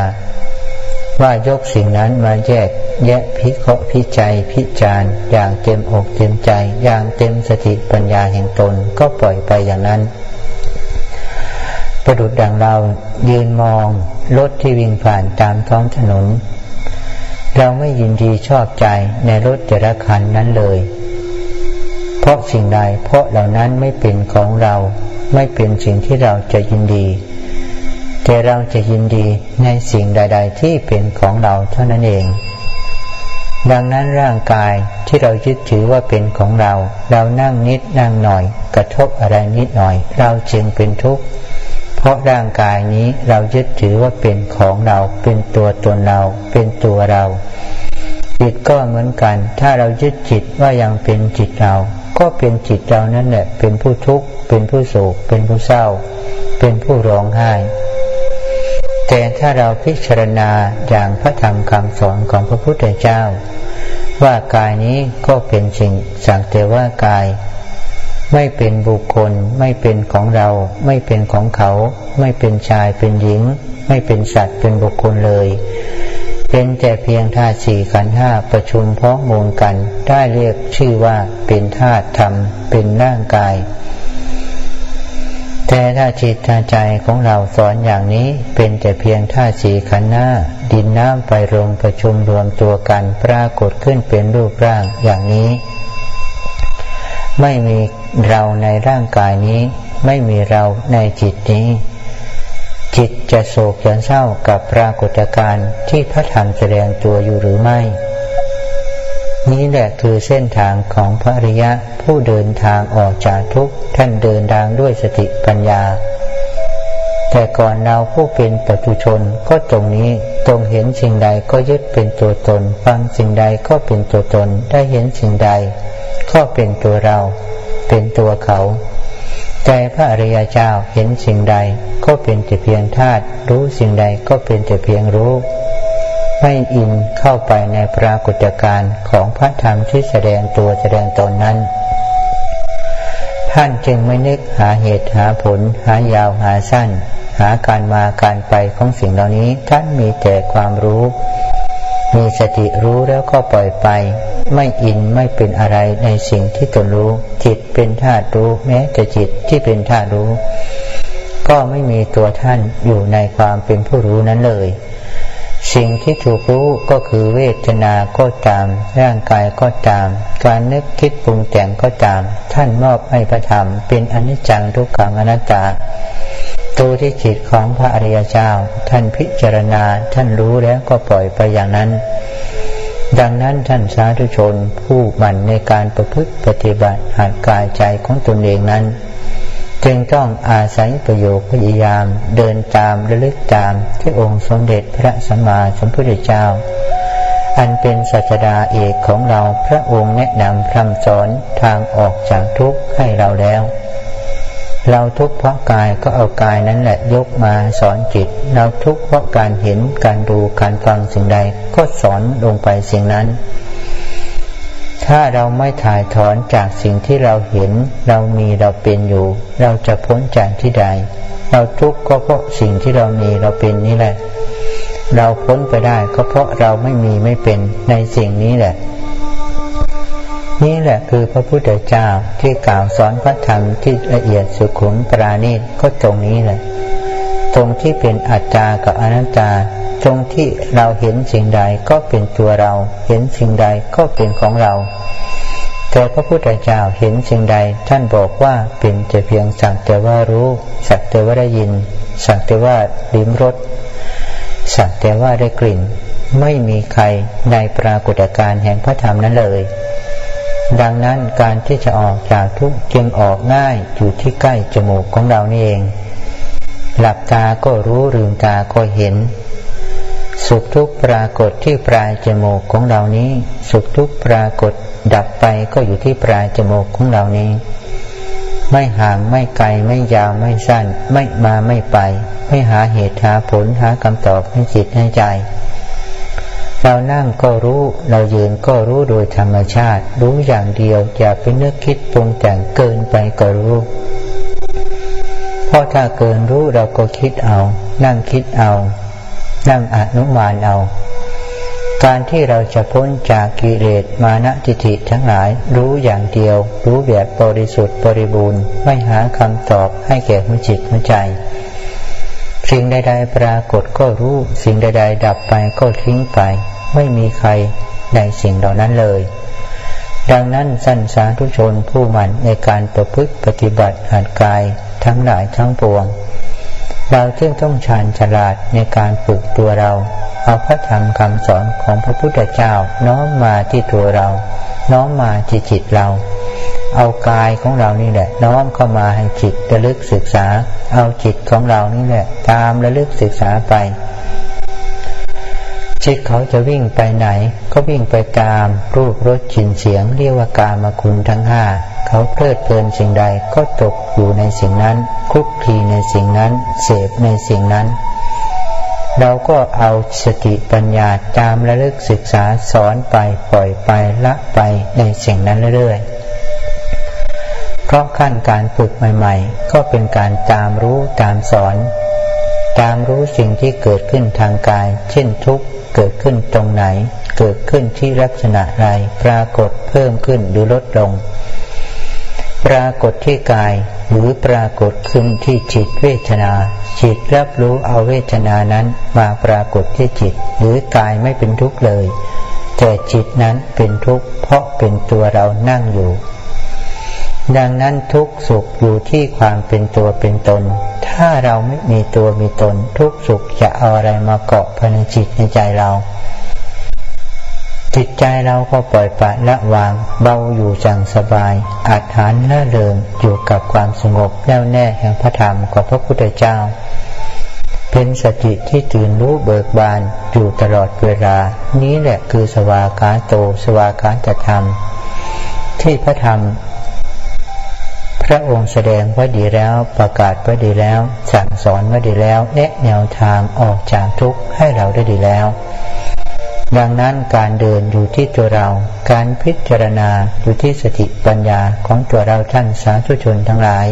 [1.21, 2.69] ว่ายกสิ่งนั้นมาแยก
[3.05, 6.51] แยะพิเคราะห์พิจัยพิจารอย่างเต็มอกเต็มใจ
[6.83, 10.01] อย่างเต็มสติปัญญาแห่งตนก็ปล่อยไปอย่างนั้น
[12.03, 12.75] ประดุดดังเรา
[13.29, 13.87] ยืนมอง
[14.37, 16.25] รถที่วิ่งผ่านตามท้องถนน
[17.57, 18.85] เราไม่ยินดีชอบใจ
[19.25, 20.77] ในรถแต่ละคันนั้นเลย
[22.19, 24.75] เพราะสิ่งใดเพราะเหล่านั้นไม่เป็นของเรา
[25.33, 27.05] ไม่เป็นสิ่งที่เราจะยินดี
[28.23, 29.27] แต่เราจะยินดี
[29.63, 32.25] ในสิ่งใด ๆ ที่เป็นของเราเท่านั้นเอง
[33.71, 34.73] ดังนั้นร่างกาย
[35.07, 36.73] ที่เรายึดถือว่าเป็นของเรา
[37.11, 38.43] เรานั่งนิดนั่งหน่อย
[38.75, 41.23] กระทบอะไรนิดหน่อย เราจึงเป็นทุกข์
[41.97, 46.21] เพราะร่างกายนี้เรายึดถือว่าเป็นของเรา เป็นตัวตนเรา
[46.51, 47.23] เป็นตัวเรา
[48.39, 51.75] จิตก็เหมือนกัน ถ้าเรายึดจิตว่ายังเป็นจิตเรา
[52.19, 55.85] ก็เป็นจิตเรานั่นแหละ เป็นผู้ทุกข์ เป็นผู้โศก เป็นผู้เศร้า
[56.59, 57.53] เป็นผู้ร้องไห้
[59.07, 60.49] แต่ถ้าเราพิจารณา
[60.89, 63.21] อย่างพระธรรมคำสอนของพระพุทธเจ้า
[64.23, 64.97] ว่ากายนี้
[65.27, 65.93] ก็เป็นสิ่ง
[66.25, 67.25] สักแต่ว่ากาย
[68.33, 70.49] ไม่เป็นบุคคล ไม่เป็นของเรา
[70.85, 71.71] ไม่เป็นของเขา
[72.19, 73.41] ไม่เป็นชายเป็นหญิง
[73.87, 75.47] ไม่เป็นสัตว์เป็นบุคคลเลย
[76.49, 79.75] เป็นแต่เพียงธาตุสี่ขันห้าประชุมพร้อมมูลกัน
[80.07, 82.33] ได้เรียกชื่อว่าเป็นธาตุธรรม
[82.69, 83.55] เป็นร่างกาย
[85.75, 86.35] แต่ถ้าจิต
[86.69, 90.27] ใจของเราสอนอย่างนี้เป็นแต่เพียงท่าสีขันหน้า
[90.71, 95.49] ดินน้ำไฟลมประชุมรวมตัวกันปรากฏขึ้นเป็นรูปร่างอย่างนี้
[97.41, 97.79] ไม่มี
[98.27, 99.61] เราในร่างกายนี้
[100.05, 100.63] ไม่มีเรา
[100.93, 101.67] ในจิตนี้
[102.95, 107.79] จิตจะโศกจะเศร้ากับปรากฏการณ์ที่พระธรรมแสดงตัวอยู่หรือไม่
[109.51, 111.71] นี้แหละคือเส้นทางของพระริยะ
[112.01, 115.81] ผู้เดินทางออกจากทุกข์ท่านเดินทางด้วยสติปัญญา
[117.31, 119.19] แต่ก่อนเราผู้เป็นปัจจุชน
[119.49, 120.09] ก็ตรงนี้
[120.47, 125.49] ตรงเห็นสิ่งใดก็ยึดเป็นตัวตน ฟังสิ่งใดก็เป็นตัวตนได้เห็นสิ่งใด
[126.31, 127.17] ก็เป็นตัวเรา
[127.87, 128.59] เป็นตัวเขา
[129.65, 131.55] แต่พระอริยเจ้าเห็นสิ่งใด
[132.05, 135.33] ก็เป็นแต่เพียงธาตุรู้สิ่งใดก็เป็นแต่เพียงรู้
[136.45, 141.57] ไม่อินเข้าไปในปรากฏการณ์ของพระธรรมที่แสดงตัวแสดงตนนั้น
[143.51, 146.89] ท่านจึงไม่นึกหาเหตุหาผล หายาวหาสั้น
[147.39, 151.03] หาการมาการไปของสิ่งเหล่านี้ท่านมีแต่ความรู้
[152.15, 153.87] มีสติรู้แล้วก็ปล่อยไป
[154.53, 157.11] ไม่อินไม่เป็นอะไรในสิ่งที่ตนรู้
[157.45, 160.29] จิตเป็นธาตุรู้แม้แต่จิตที่เป็นธาตุรู้
[161.47, 164.67] ก็ไม่มีตัวท่านอยู่ในความเป็นผู้รู้นั้นเลย
[165.75, 168.65] สิ่งที่ถูกรู้ก็คือเวทนาก็ตาม
[168.99, 170.07] ร่างกายก็ตาม
[170.45, 172.21] การนึกคิดปรุงแต่งก็ตาม
[172.53, 175.63] ท่านมอบให้พระธรรม เป็นอนิจจังทุกขังอนัตตา
[176.79, 178.49] ตัวที่จิตของพระอริยเจ้า
[178.89, 181.89] ท่านพิจารณาท่านรู้แล้วก็ปล่อยไปอย่างนั้น
[183.19, 188.83] ดังนั้นท่านสาธุชนผู้หมั่นในการประพฤติปฏิบัติหัดกายใจของตนเองนั้น
[189.85, 192.05] จึงต้องอาศัยประโยคพยายาม
[192.37, 196.45] เดินตามระลึกตามที่องค์สมเด็จพระสัมมาสัมพุทธเจ้า
[197.57, 201.27] อันเป็นศาสดาเอกของเราพระองค์แนะนำคำสอน
[201.61, 203.61] ทางออกจากทุกข์ให้เราแล้ว
[204.89, 211.37] เราทุกข์เพราะกายก็เอากายนั้นแหละยกมาสอนจิต เราทุกข์เพราะการเห็นการดูการฟังสิ่งใด
[211.75, 213.27] ก็สอนลงไปสิ่งนั้น
[215.07, 217.71] ถ้าเราไม่ถ่ายถอนจากสิ่งที่เราเห็น
[218.07, 219.27] เรามีเราเป็นอยู่
[219.61, 220.85] เราจะพ้นจากที่ใด
[221.51, 224.15] เราทุกข์ก็เพราะสิ่งที่เรามีเราเป็นนี่แหละ
[225.15, 228.75] เราพ้นไปได้ก็เพราะเราไม่มีไม่เป็นในสิ่งนี้แหละ
[230.63, 232.07] นี่แหละคือพระพุทธเจ้า
[232.41, 236.59] ที่กล่าวสอนพระธรรมที่ละเอียดสุขุมปราณีตก็ตรงนี้แหละ
[237.55, 239.51] ตรงที่เป็นอัตตากับอนัตตา
[240.03, 242.73] ตรงที่เราเห็นสิ่งใดก็เป็นตัวเรา
[243.07, 244.73] เห็นสิ่งใดก็เป็นของเรา
[245.91, 247.57] แต่พระพุทธเจ้าเห็นสิ่งใด
[247.89, 250.47] ท่านบอกว่าเป็นแต่เพียงสักแต่ว่ารู้
[250.87, 251.71] สักแต่ว่าได้ยิน
[252.25, 252.77] สักแต่ว่า
[253.13, 253.55] ลิ้มรส
[254.75, 255.79] สักแต่ว่าได้กลิ่น
[256.39, 257.03] ไม่มีใคร
[257.51, 259.61] ในปรากฏการแห่งพระธรรมนั้นเลย
[260.81, 265.81] ดังนั้นการที่จะออกจากทุกข์จึงออกง่ายอยู่ที่ใกล้จมูกของเรานี่เอง
[266.99, 269.15] หลับตาก็รู้ลืมตาก็เห็น
[270.47, 273.29] สุขทุกข์ปรากฏที่ปลายจมูกของเรานี้
[273.69, 274.73] สุขทุกข์ปรากฏ
[275.13, 277.51] ดับไปก็อยู่ที่ปลายจมูกของเรานี้
[278.71, 281.97] ไม่ห่างไม่ไกลไม่ยาวไม่สั้น ไม่มาไม่ไป
[282.47, 285.23] ไม่หาเหตุหาผลหาคำตอบให้จิตให้ใจ
[286.81, 293.77] เรานั่งก็รู้เรายืนก็รู้โดยธรรมชาติ รู้อย่างเดียวอย่าไปนึกคิดปรุงแต่งเกินไปก็รู้
[295.73, 297.59] ราะถ้าเกินรู้เราก็คิดเอา
[298.05, 298.71] นั่งคิดเอา
[299.69, 300.77] นั่งอนุมานเอา
[302.03, 311.15] การที่เราจะพ้นจากกิเลสมานะทิฏฐิทั้งหลายรู้อย่างเดียว รู้แบบบริสุทธิ์บริบูรณ์ ไม่หาคำตอบให้แก่หัวจิตหัวใจ
[312.69, 316.39] สิ่งใดๆปรากฏก็รู้ สิ่งใดๆดับไปก็ทิ้งไป
[316.95, 317.49] ไม่มีใคร
[318.15, 319.21] ในสิ่งเหล่านั้นเลย
[320.31, 324.63] ดังนั้นสั้นสาธุชนผู้หมั่นในการประพฤติปฏิบัติหัดกาย
[325.05, 326.05] ทั้งหลายทั้งปวง
[327.11, 329.91] เราจึงต้องชาญฉลาดในการฝึกตัวเรา
[330.43, 332.73] เอาพระธรรมคำสอนของพระพุทธเจ้า
[333.07, 334.27] น้อมมาที่ตัวเรา
[334.91, 336.07] น้อมมาที่จิตเรา
[336.95, 340.45] เอากายของเรานี่แหละ น้อมเข้ามาให้จิตระลึกศึกษา
[340.93, 343.73] เอาจิตของเรานี่แหละ ตามระลึกศึกษาไป
[346.07, 347.27] จิตเขาจะวิ่งไปไหน
[347.71, 351.63] ก็วิ่งไปตามรูปรสกลิ่นเสียง เรียกว่ากามคุณทั้งห้า
[352.07, 353.25] เขาเพลิดเพลินสิ่งใด
[353.55, 354.97] ก็ตกอยู่ในสิ่งนั้น
[355.31, 356.51] คุกคีในสิ่งนั้น
[356.83, 357.87] เสพในสิ่งนั้น
[359.19, 359.91] เราก็เอา
[360.23, 363.15] สติปัญญาตามระลึกศึกษาสอนไป
[363.51, 363.91] ปล่อยไป
[364.25, 364.59] ละไป
[364.97, 371.75] ในสิ่งนั้นเรื่อยๆเพราะขั้นการฝึกใหม่ ๆ ก็เป็นการตามรู้ตามสอน
[372.79, 375.61] ตามรู้สิ่งที่เกิดขึ้นทางกาย เช่นทุก
[375.95, 376.83] เกิดขึ้นตรงไหน
[377.37, 378.87] เกิดขึ้นที่ลักษณะใด
[379.23, 381.11] ปรากฏเพิ่มขึ้นหรือลดลง
[382.65, 383.73] ปรากฏที่กาย
[384.09, 386.51] หรือปรากฏขึ้นที่จิตเวทนา
[387.01, 388.85] จิตรับรู้เอาเวทนานั้น
[389.17, 392.05] มาปรากฏที่จิต หรือกายไม่เป็นทุกข์เลย
[392.77, 396.11] แต่จิตนั้นเป็นทุกข์เพราะเป็นตัวเรานั่งอยู่
[397.57, 400.63] ดังนั้นทุกสุขอยู่ที่ความเป็นตัวเป็นตน
[401.15, 405.89] ถ้าเราไม่มีตัวมีตน ทุกสุขจะเอาอะไรมาเกาะภายในจิตในใจเรา
[407.95, 411.53] จิตใจเราก็ปล่อยปละละวาง เบาอยู่จังสบาย
[411.89, 416.55] อาจฐานละเริงอยู่กับความสงบแน่วแน่แห่งพระธรรมของพระพุทธเจ้า
[417.91, 420.01] เป็นสติที่ตื่นรู้เบิกบาน
[420.31, 421.37] อยู่ตลอดเวลา
[421.81, 423.33] นี้แหละคือสวากาโต
[423.63, 424.63] สวากาตธรรม
[425.81, 426.39] ที่พระธรรม
[428.25, 430.99] พระองค์แสดงไว้ดีแล้วประกาศไว้ดีแล้ว
[431.31, 435.45] สั่งสอนไว้ดีแล้ว แนะแนวทางออกจากทุกข์ให้เราได้ดีแล้ว
[436.77, 438.67] ดังนั้นการเดินอยู่ที่ตัวเรา
[439.11, 440.09] การพิจารณา
[440.41, 443.87] อยู่ที่สติปัญญาของตัวเราท่านสาธุชนทั้งหลาย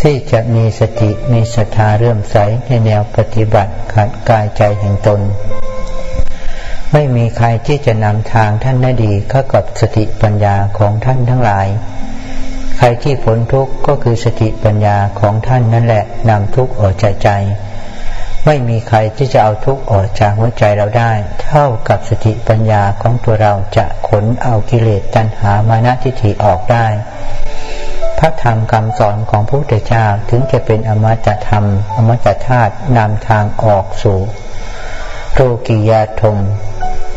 [0.00, 2.36] ที่จะมีสติมีศรัทธาเรื่มใส
[2.66, 5.20] ในแนวปฏิบัติขัดกายใจแห่งตน
[6.92, 11.66] ไม่มีใครที่จะนำทางท่านได้ดีเข้ากับสติปัญญาของท่านทั้งหลาย
[12.78, 17.30] ใครที่พ้นทุกข์ก็คือสติปัญญาของท่านนั่นแหละนำทุกข์ออกจากใจ
[18.46, 21.12] ไม่มีใครที่จะเอาทุกข์ออกจากหัวใจเราได้
[21.44, 26.86] เท่ากับสติปัญญาของตัวเราจะขนเอากิเลสตัณหามานะทิฏฐิออกได้
[28.18, 31.64] พระธรรมคำสอนของพระพุทธเจ้าถึงจะเป็นอมตะธรรม
[31.96, 34.18] อมตะธาตุนำทางออกสู่
[35.34, 36.36] โลกิยาธม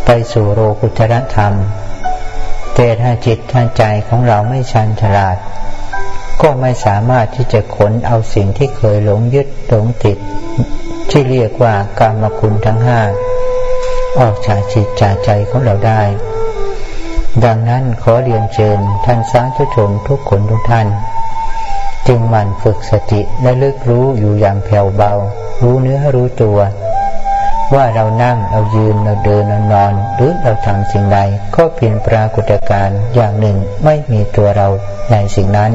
[0.06, 1.54] ไปสู่โลกุตรธรรม
[2.76, 5.38] แต่ถ้าจิตถ้าใจของเราไม่ชันฉลาด
[6.42, 10.18] ก็ไม่สามารถที่จะขนเอาสิ่งที่เคยหลงยึดหลงติด
[11.10, 13.02] ที่เรียกว่ากามคุณทั้งห้า
[14.20, 16.02] ออกจากจิตจากใจของเราได้
[17.46, 20.88] ดังนั้นขอเรียนเชิญท่านสาธุชนทุกคนทุกท่าน
[22.08, 25.14] จึงหมั่นฝึกสติและลึกรู้อยู่อย่างแผ่วเบา
[25.64, 26.60] รู้เนื้อรู้ตัว
[27.74, 31.20] ว่าเรานั่งเรายืนเราเดินเรานอน หรือเราทำสิ่งใด
[31.56, 34.68] ก็เพียงปรากฏการณ์อย่างหนึ่งไม่มีตัวเรา
[35.12, 35.72] ในสิ่งนั้น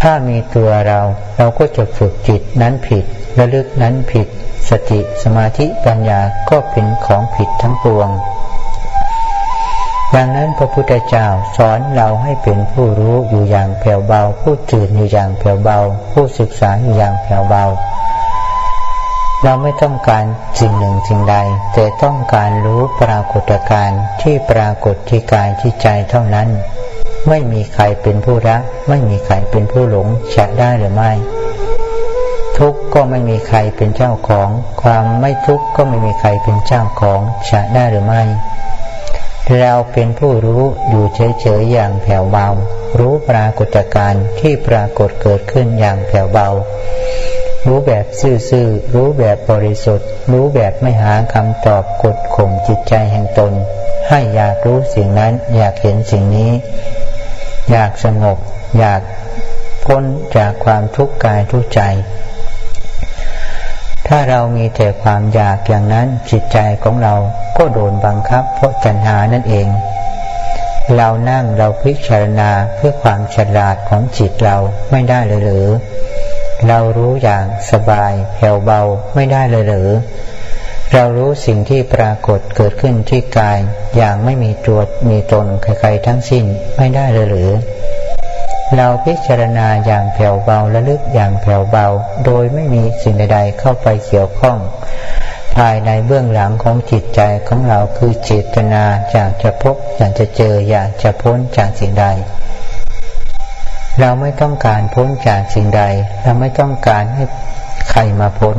[0.00, 1.00] ถ้ามีตัวเรา
[1.36, 3.04] เราก็จะฝึกจิตนั้นผิด
[3.38, 4.26] ระลึกนั้นผิด
[4.70, 8.08] สติสมาธิปัญญาก็เป็นของผิดทั้งปวง
[10.14, 15.78] ดังนั้นพระพุทธเจ้าสอนเราให้เป็นผู้รู้อยู่อย่างแผ่วเบา ผู้ตื่นอยู่อย่างแผ่วเบา
[16.12, 17.64] ผู้ศึกษาอยู่อย่างแผ่วเบา
[19.44, 20.24] เราไม่ต้องการ
[20.60, 21.36] สิ่งหนึ่งสิ่งใด
[21.74, 26.48] แต่ต้องการรู้ปรากฏการณ์ที่ปรากฏที่กายที่ใจเท่านั้น
[27.28, 31.12] ไม่มีใครเป็นผู้รัก ไม่มีใครเป็นผู้หลงจะได้หรือไม่
[32.58, 34.48] ทุกข์ก็ไม่มีใครเป็นเจ้าของ
[34.82, 37.20] ความไม่ทุกข์ก็ไม่มีใครเป็นเจ้าของ
[37.50, 38.22] จะได้หรือไม่
[39.60, 42.48] เราเป็นผู้รู้อยู่เฉยๆอย่างแผ่วเบา
[42.98, 46.48] รู้ปรากฏการณ์ที่ปรากฏเกิดขึ้นอย่างแผ่วเบา
[47.66, 53.52] รู้แบบซื่อๆ รู้แบบบริสุทธิ์ รู้แบบไม่หาคำตอบกดข่มจิตใจแห่งตน
[54.08, 56.52] ให้อยากรู้สิ่งนั้น อยากเห็นสิ่งนี้
[57.70, 58.38] อยากสงบ
[58.78, 59.00] อยาก
[59.84, 60.04] พ้น
[60.36, 61.80] จากความทุกข์กายทุกใจ
[64.06, 67.14] ถ้าเรามีแต่ความอยากอย่างนั้นจิตใจของเรา
[67.56, 69.68] ก็โดนบังคับเพราะตัณหานั่นเอง
[70.96, 74.56] เรานั่งเราพิจารณาเพื่อความฉลาดของจิตเรา
[74.90, 75.68] ไม่ได้เลยหรือ
[76.66, 78.80] เรารู้อย่างสบายแผ่วเบา
[79.14, 79.90] ไม่ได้เลยหรือ
[80.92, 83.58] เรารู้สิ่งที่ปรากฏเกิดขึ้นที่กาย
[83.96, 84.80] อย่างไม่มีตัว
[85.10, 86.44] มีตนใครๆทั้งสิ้น
[86.76, 87.50] ไม่ได้เลยหรือ
[88.76, 91.86] เราพิจารณาอย่างแผ่วเบาและลึกอย่างแผ่วเบา
[92.24, 94.58] โดยไม่มีสิ่งใดๆเข้าไปเกี่ยวข้อง
[95.56, 102.06] ภายในเบื้องหลังของจิตใจของเราคือเจตนาอยากจะพบอยากจะเจออยากจะพ้นจากสิ่งใด
[104.00, 105.82] เราไม่ต้องการพ้นจากสิ่งใด
[106.22, 107.24] เราไม่ต้องการให้
[107.90, 108.56] ใครมาพ้น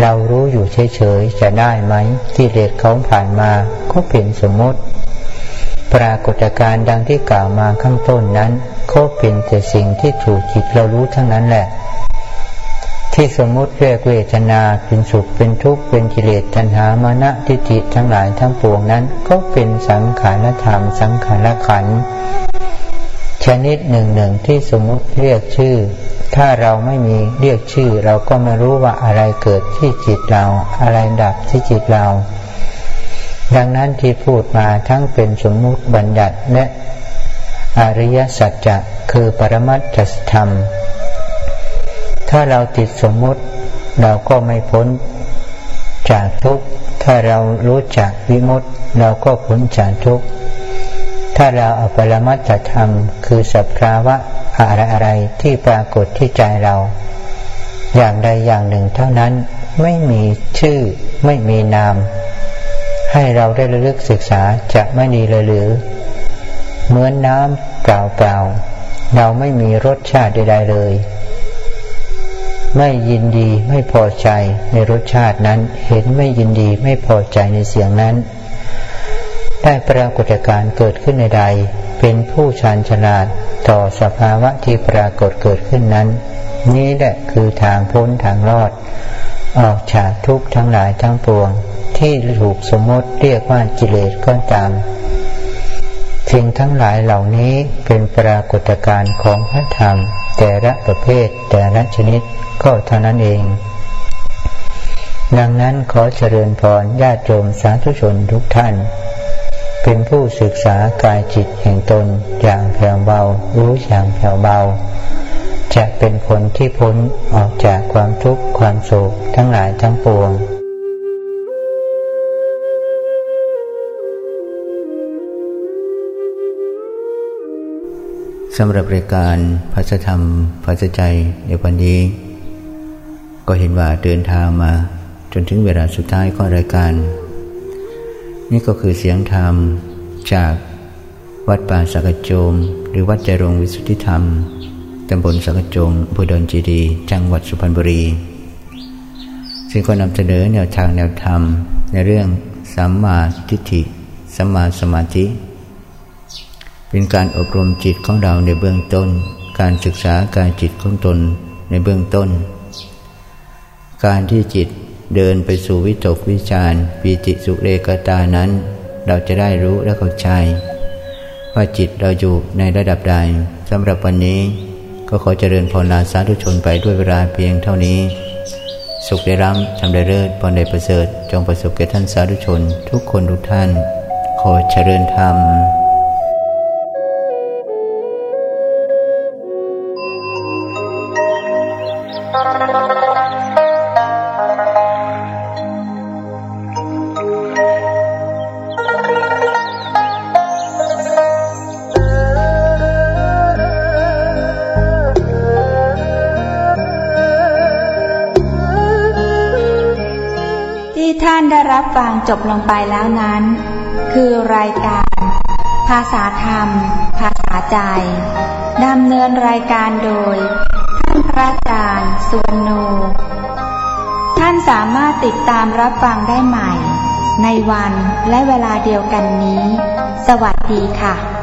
[0.00, 1.94] เรารู้อยู่เฉยๆจะได้ไหม
[2.34, 3.50] ที่เลสเขาผ่านมา
[3.92, 4.80] ก็เป็นสมมติ
[5.94, 8.52] ปรากฏการณ์ดังที่กล่าวมาข้างต้นนั้น
[8.92, 11.66] ก็เป็นแต่สิ่งที่ถูกจิตเรารู้ทั้งนั้นแหละ
[13.14, 21.84] ที่สมมติเรียกเวทนาเป็นสุขเป็นทุกข์เป็นกิเลสตัณหามานะทิฏฐิทั้งหลายทั้งปวงนั้น ก็เป็นสังขารธรรมสังขารขัน
[23.46, 25.76] ชนิดหนึ่งหนึ่งที่สมมติเรียกชื่อ
[26.36, 30.44] ถ้าเราไม่มีเรียกชื่อ เราก็ไม่รู้ว่าอะไรเกิดที่จิตเรา
[30.82, 32.06] อะไรดับที่จิตเรา
[33.54, 36.64] ดังนั้นที่พูดมาทั้งเป็นสมมุติบัญญัติและ
[37.80, 38.76] อริยสัจจะ
[39.12, 39.98] คือปรมัตถ
[40.32, 40.48] ธรรม
[42.30, 43.40] ถ้าเราติดสมมุติ
[44.02, 44.86] เราก็ไม่พ้น
[46.10, 46.64] จากทุกข์
[47.02, 48.68] ถ้าเรารู้จักวิมุตติ
[48.98, 50.24] เราก็พ้นจากทุกข์
[51.36, 52.90] ถ้าเราเอาปรมัตถธรรม
[53.26, 54.16] คือสัพพาวะ
[54.58, 55.08] อะไรอะไร
[55.40, 56.76] ที่ปรากฏที่ใจเรา
[57.96, 59.32] อย่างใดอย่างหนึ่งเท่านั้น
[59.82, 60.22] ไม่มี
[60.58, 60.80] ชื่อ
[61.24, 61.96] ไม่มีนาม
[63.12, 64.42] ให้เราได้ระลึกศึกษา
[64.74, 65.68] จะไม่ดีเลยหรือ
[66.88, 67.86] เหมือนน้ำเป
[68.24, 70.92] ล่าๆเราไม่มีรสชาติใดๆเลย
[72.76, 74.28] ไม่ยินดีไม่พอใจ
[74.72, 78.14] ในรสชาตินั้น เห็นไม่ยินดีไม่พอใจในเสียงนั้น
[79.62, 81.44] ได้ปรากฏการเกิดขึ้นในใด
[82.00, 83.26] เป็นผู้ชาญฉลาด
[83.68, 86.08] ต่อสภาวะที่ปรากฏเกิดขึ้นนั้น
[86.74, 88.70] นี้แหละคือทางพ้นทางรอด
[89.60, 91.50] ออกจากทุกข์ทั้งหลายทั้งปวง
[91.98, 94.70] ที่ถูกสมมติเรียกว่ากิเลสก็ตาม
[96.32, 97.52] สิ่งทั้งหลายเหล่านี้
[97.84, 99.96] เป็นปรากฏการณ์ของพระธรรม
[100.38, 102.20] แต่ละประเภทแต่ละชนิด
[102.62, 103.42] ก็เท่านั้นเอง
[105.38, 108.74] ดังนั้นขอเจริญพรญาติโยมสาธุชนทุกท่าน
[109.88, 112.06] เป็นผู้ศึกษากายจิตแห่งตน
[112.42, 113.20] อย่างแผ่วเบา
[113.56, 114.58] รู้อย่างแผ่วเบา
[115.74, 116.96] จะเป็นคนที่พ้น
[117.34, 120.30] ออกจากความทุกข์ความโศกทั้งหลายทั้งปวง
[128.56, 129.36] สำหรับรายการ
[129.72, 130.20] พระธรรม
[130.64, 131.02] พระใจ
[131.46, 131.98] ในวันนี้
[133.48, 134.72] ก็เห็นว่าเดินทางมา
[135.32, 136.94] จนถึงเวลาสุดท้ายของรายการ
[138.52, 139.54] นี่ก็คือเสียงธรรม
[140.32, 140.52] จาก
[141.48, 142.52] วัดป่าสักโจม
[142.90, 144.22] หรือวัดใจรงวิสุทธิธรรม
[145.08, 146.80] ตำบลสักโจมบุดรจีดี
[147.10, 148.02] จังหวัดสุพรรณบุรี
[149.70, 151.40] ซึ่งก็นำเสนอแนวทางแนวธรรม
[151.92, 152.26] ในเรื่อง
[152.74, 153.18] สัมมา
[153.48, 153.82] ทิฏฐิ
[154.36, 155.24] สัมมาสมาธิ
[156.90, 159.08] เป็นการอบรมจิตของเราในเบื้องต้น
[159.60, 161.18] การศึกษาการจิตของตน
[161.70, 162.28] ในเบื้องต้น
[164.04, 164.68] การที่จิต
[165.14, 168.50] เดินไปสู่วิตกวิจารปีติสุเรกตานั้น
[169.06, 170.28] เราจะได้รู้และเข้าใจ
[171.54, 173.16] ว่าจิตเราอยู่ในระดับใด
[173.70, 174.40] สำหรับวันนี้
[175.08, 177.98] ก็ขอเจริญพรลาสาธุชนไปด้วยเวลาเพียงเท่านี้
[179.06, 183.70] สุขได้ร่ำทำได้เลิศพรได้ประเสริฐ จงประสบแก่ท่านสาธุชน ทุกคนทุกท่าน
[184.40, 185.36] ขอเจริญธรรม
[212.28, 213.42] จบลงไปแล้วนั้น
[214.12, 215.16] คือรายการ
[215.88, 216.68] ภาษาธรรม
[217.20, 217.78] ภาษาใจ
[218.84, 220.36] ดำเนินรายการโดย
[221.00, 222.70] ท่านพระอาจารย์สุวรรณโน
[224.38, 226.70] ท่านสามารถติดตามรับฟังได้ใหม่
[227.42, 227.92] ในวัน
[228.30, 229.64] และเวลาเดียวกันนี้
[230.26, 231.35] สวัสดีค่ะ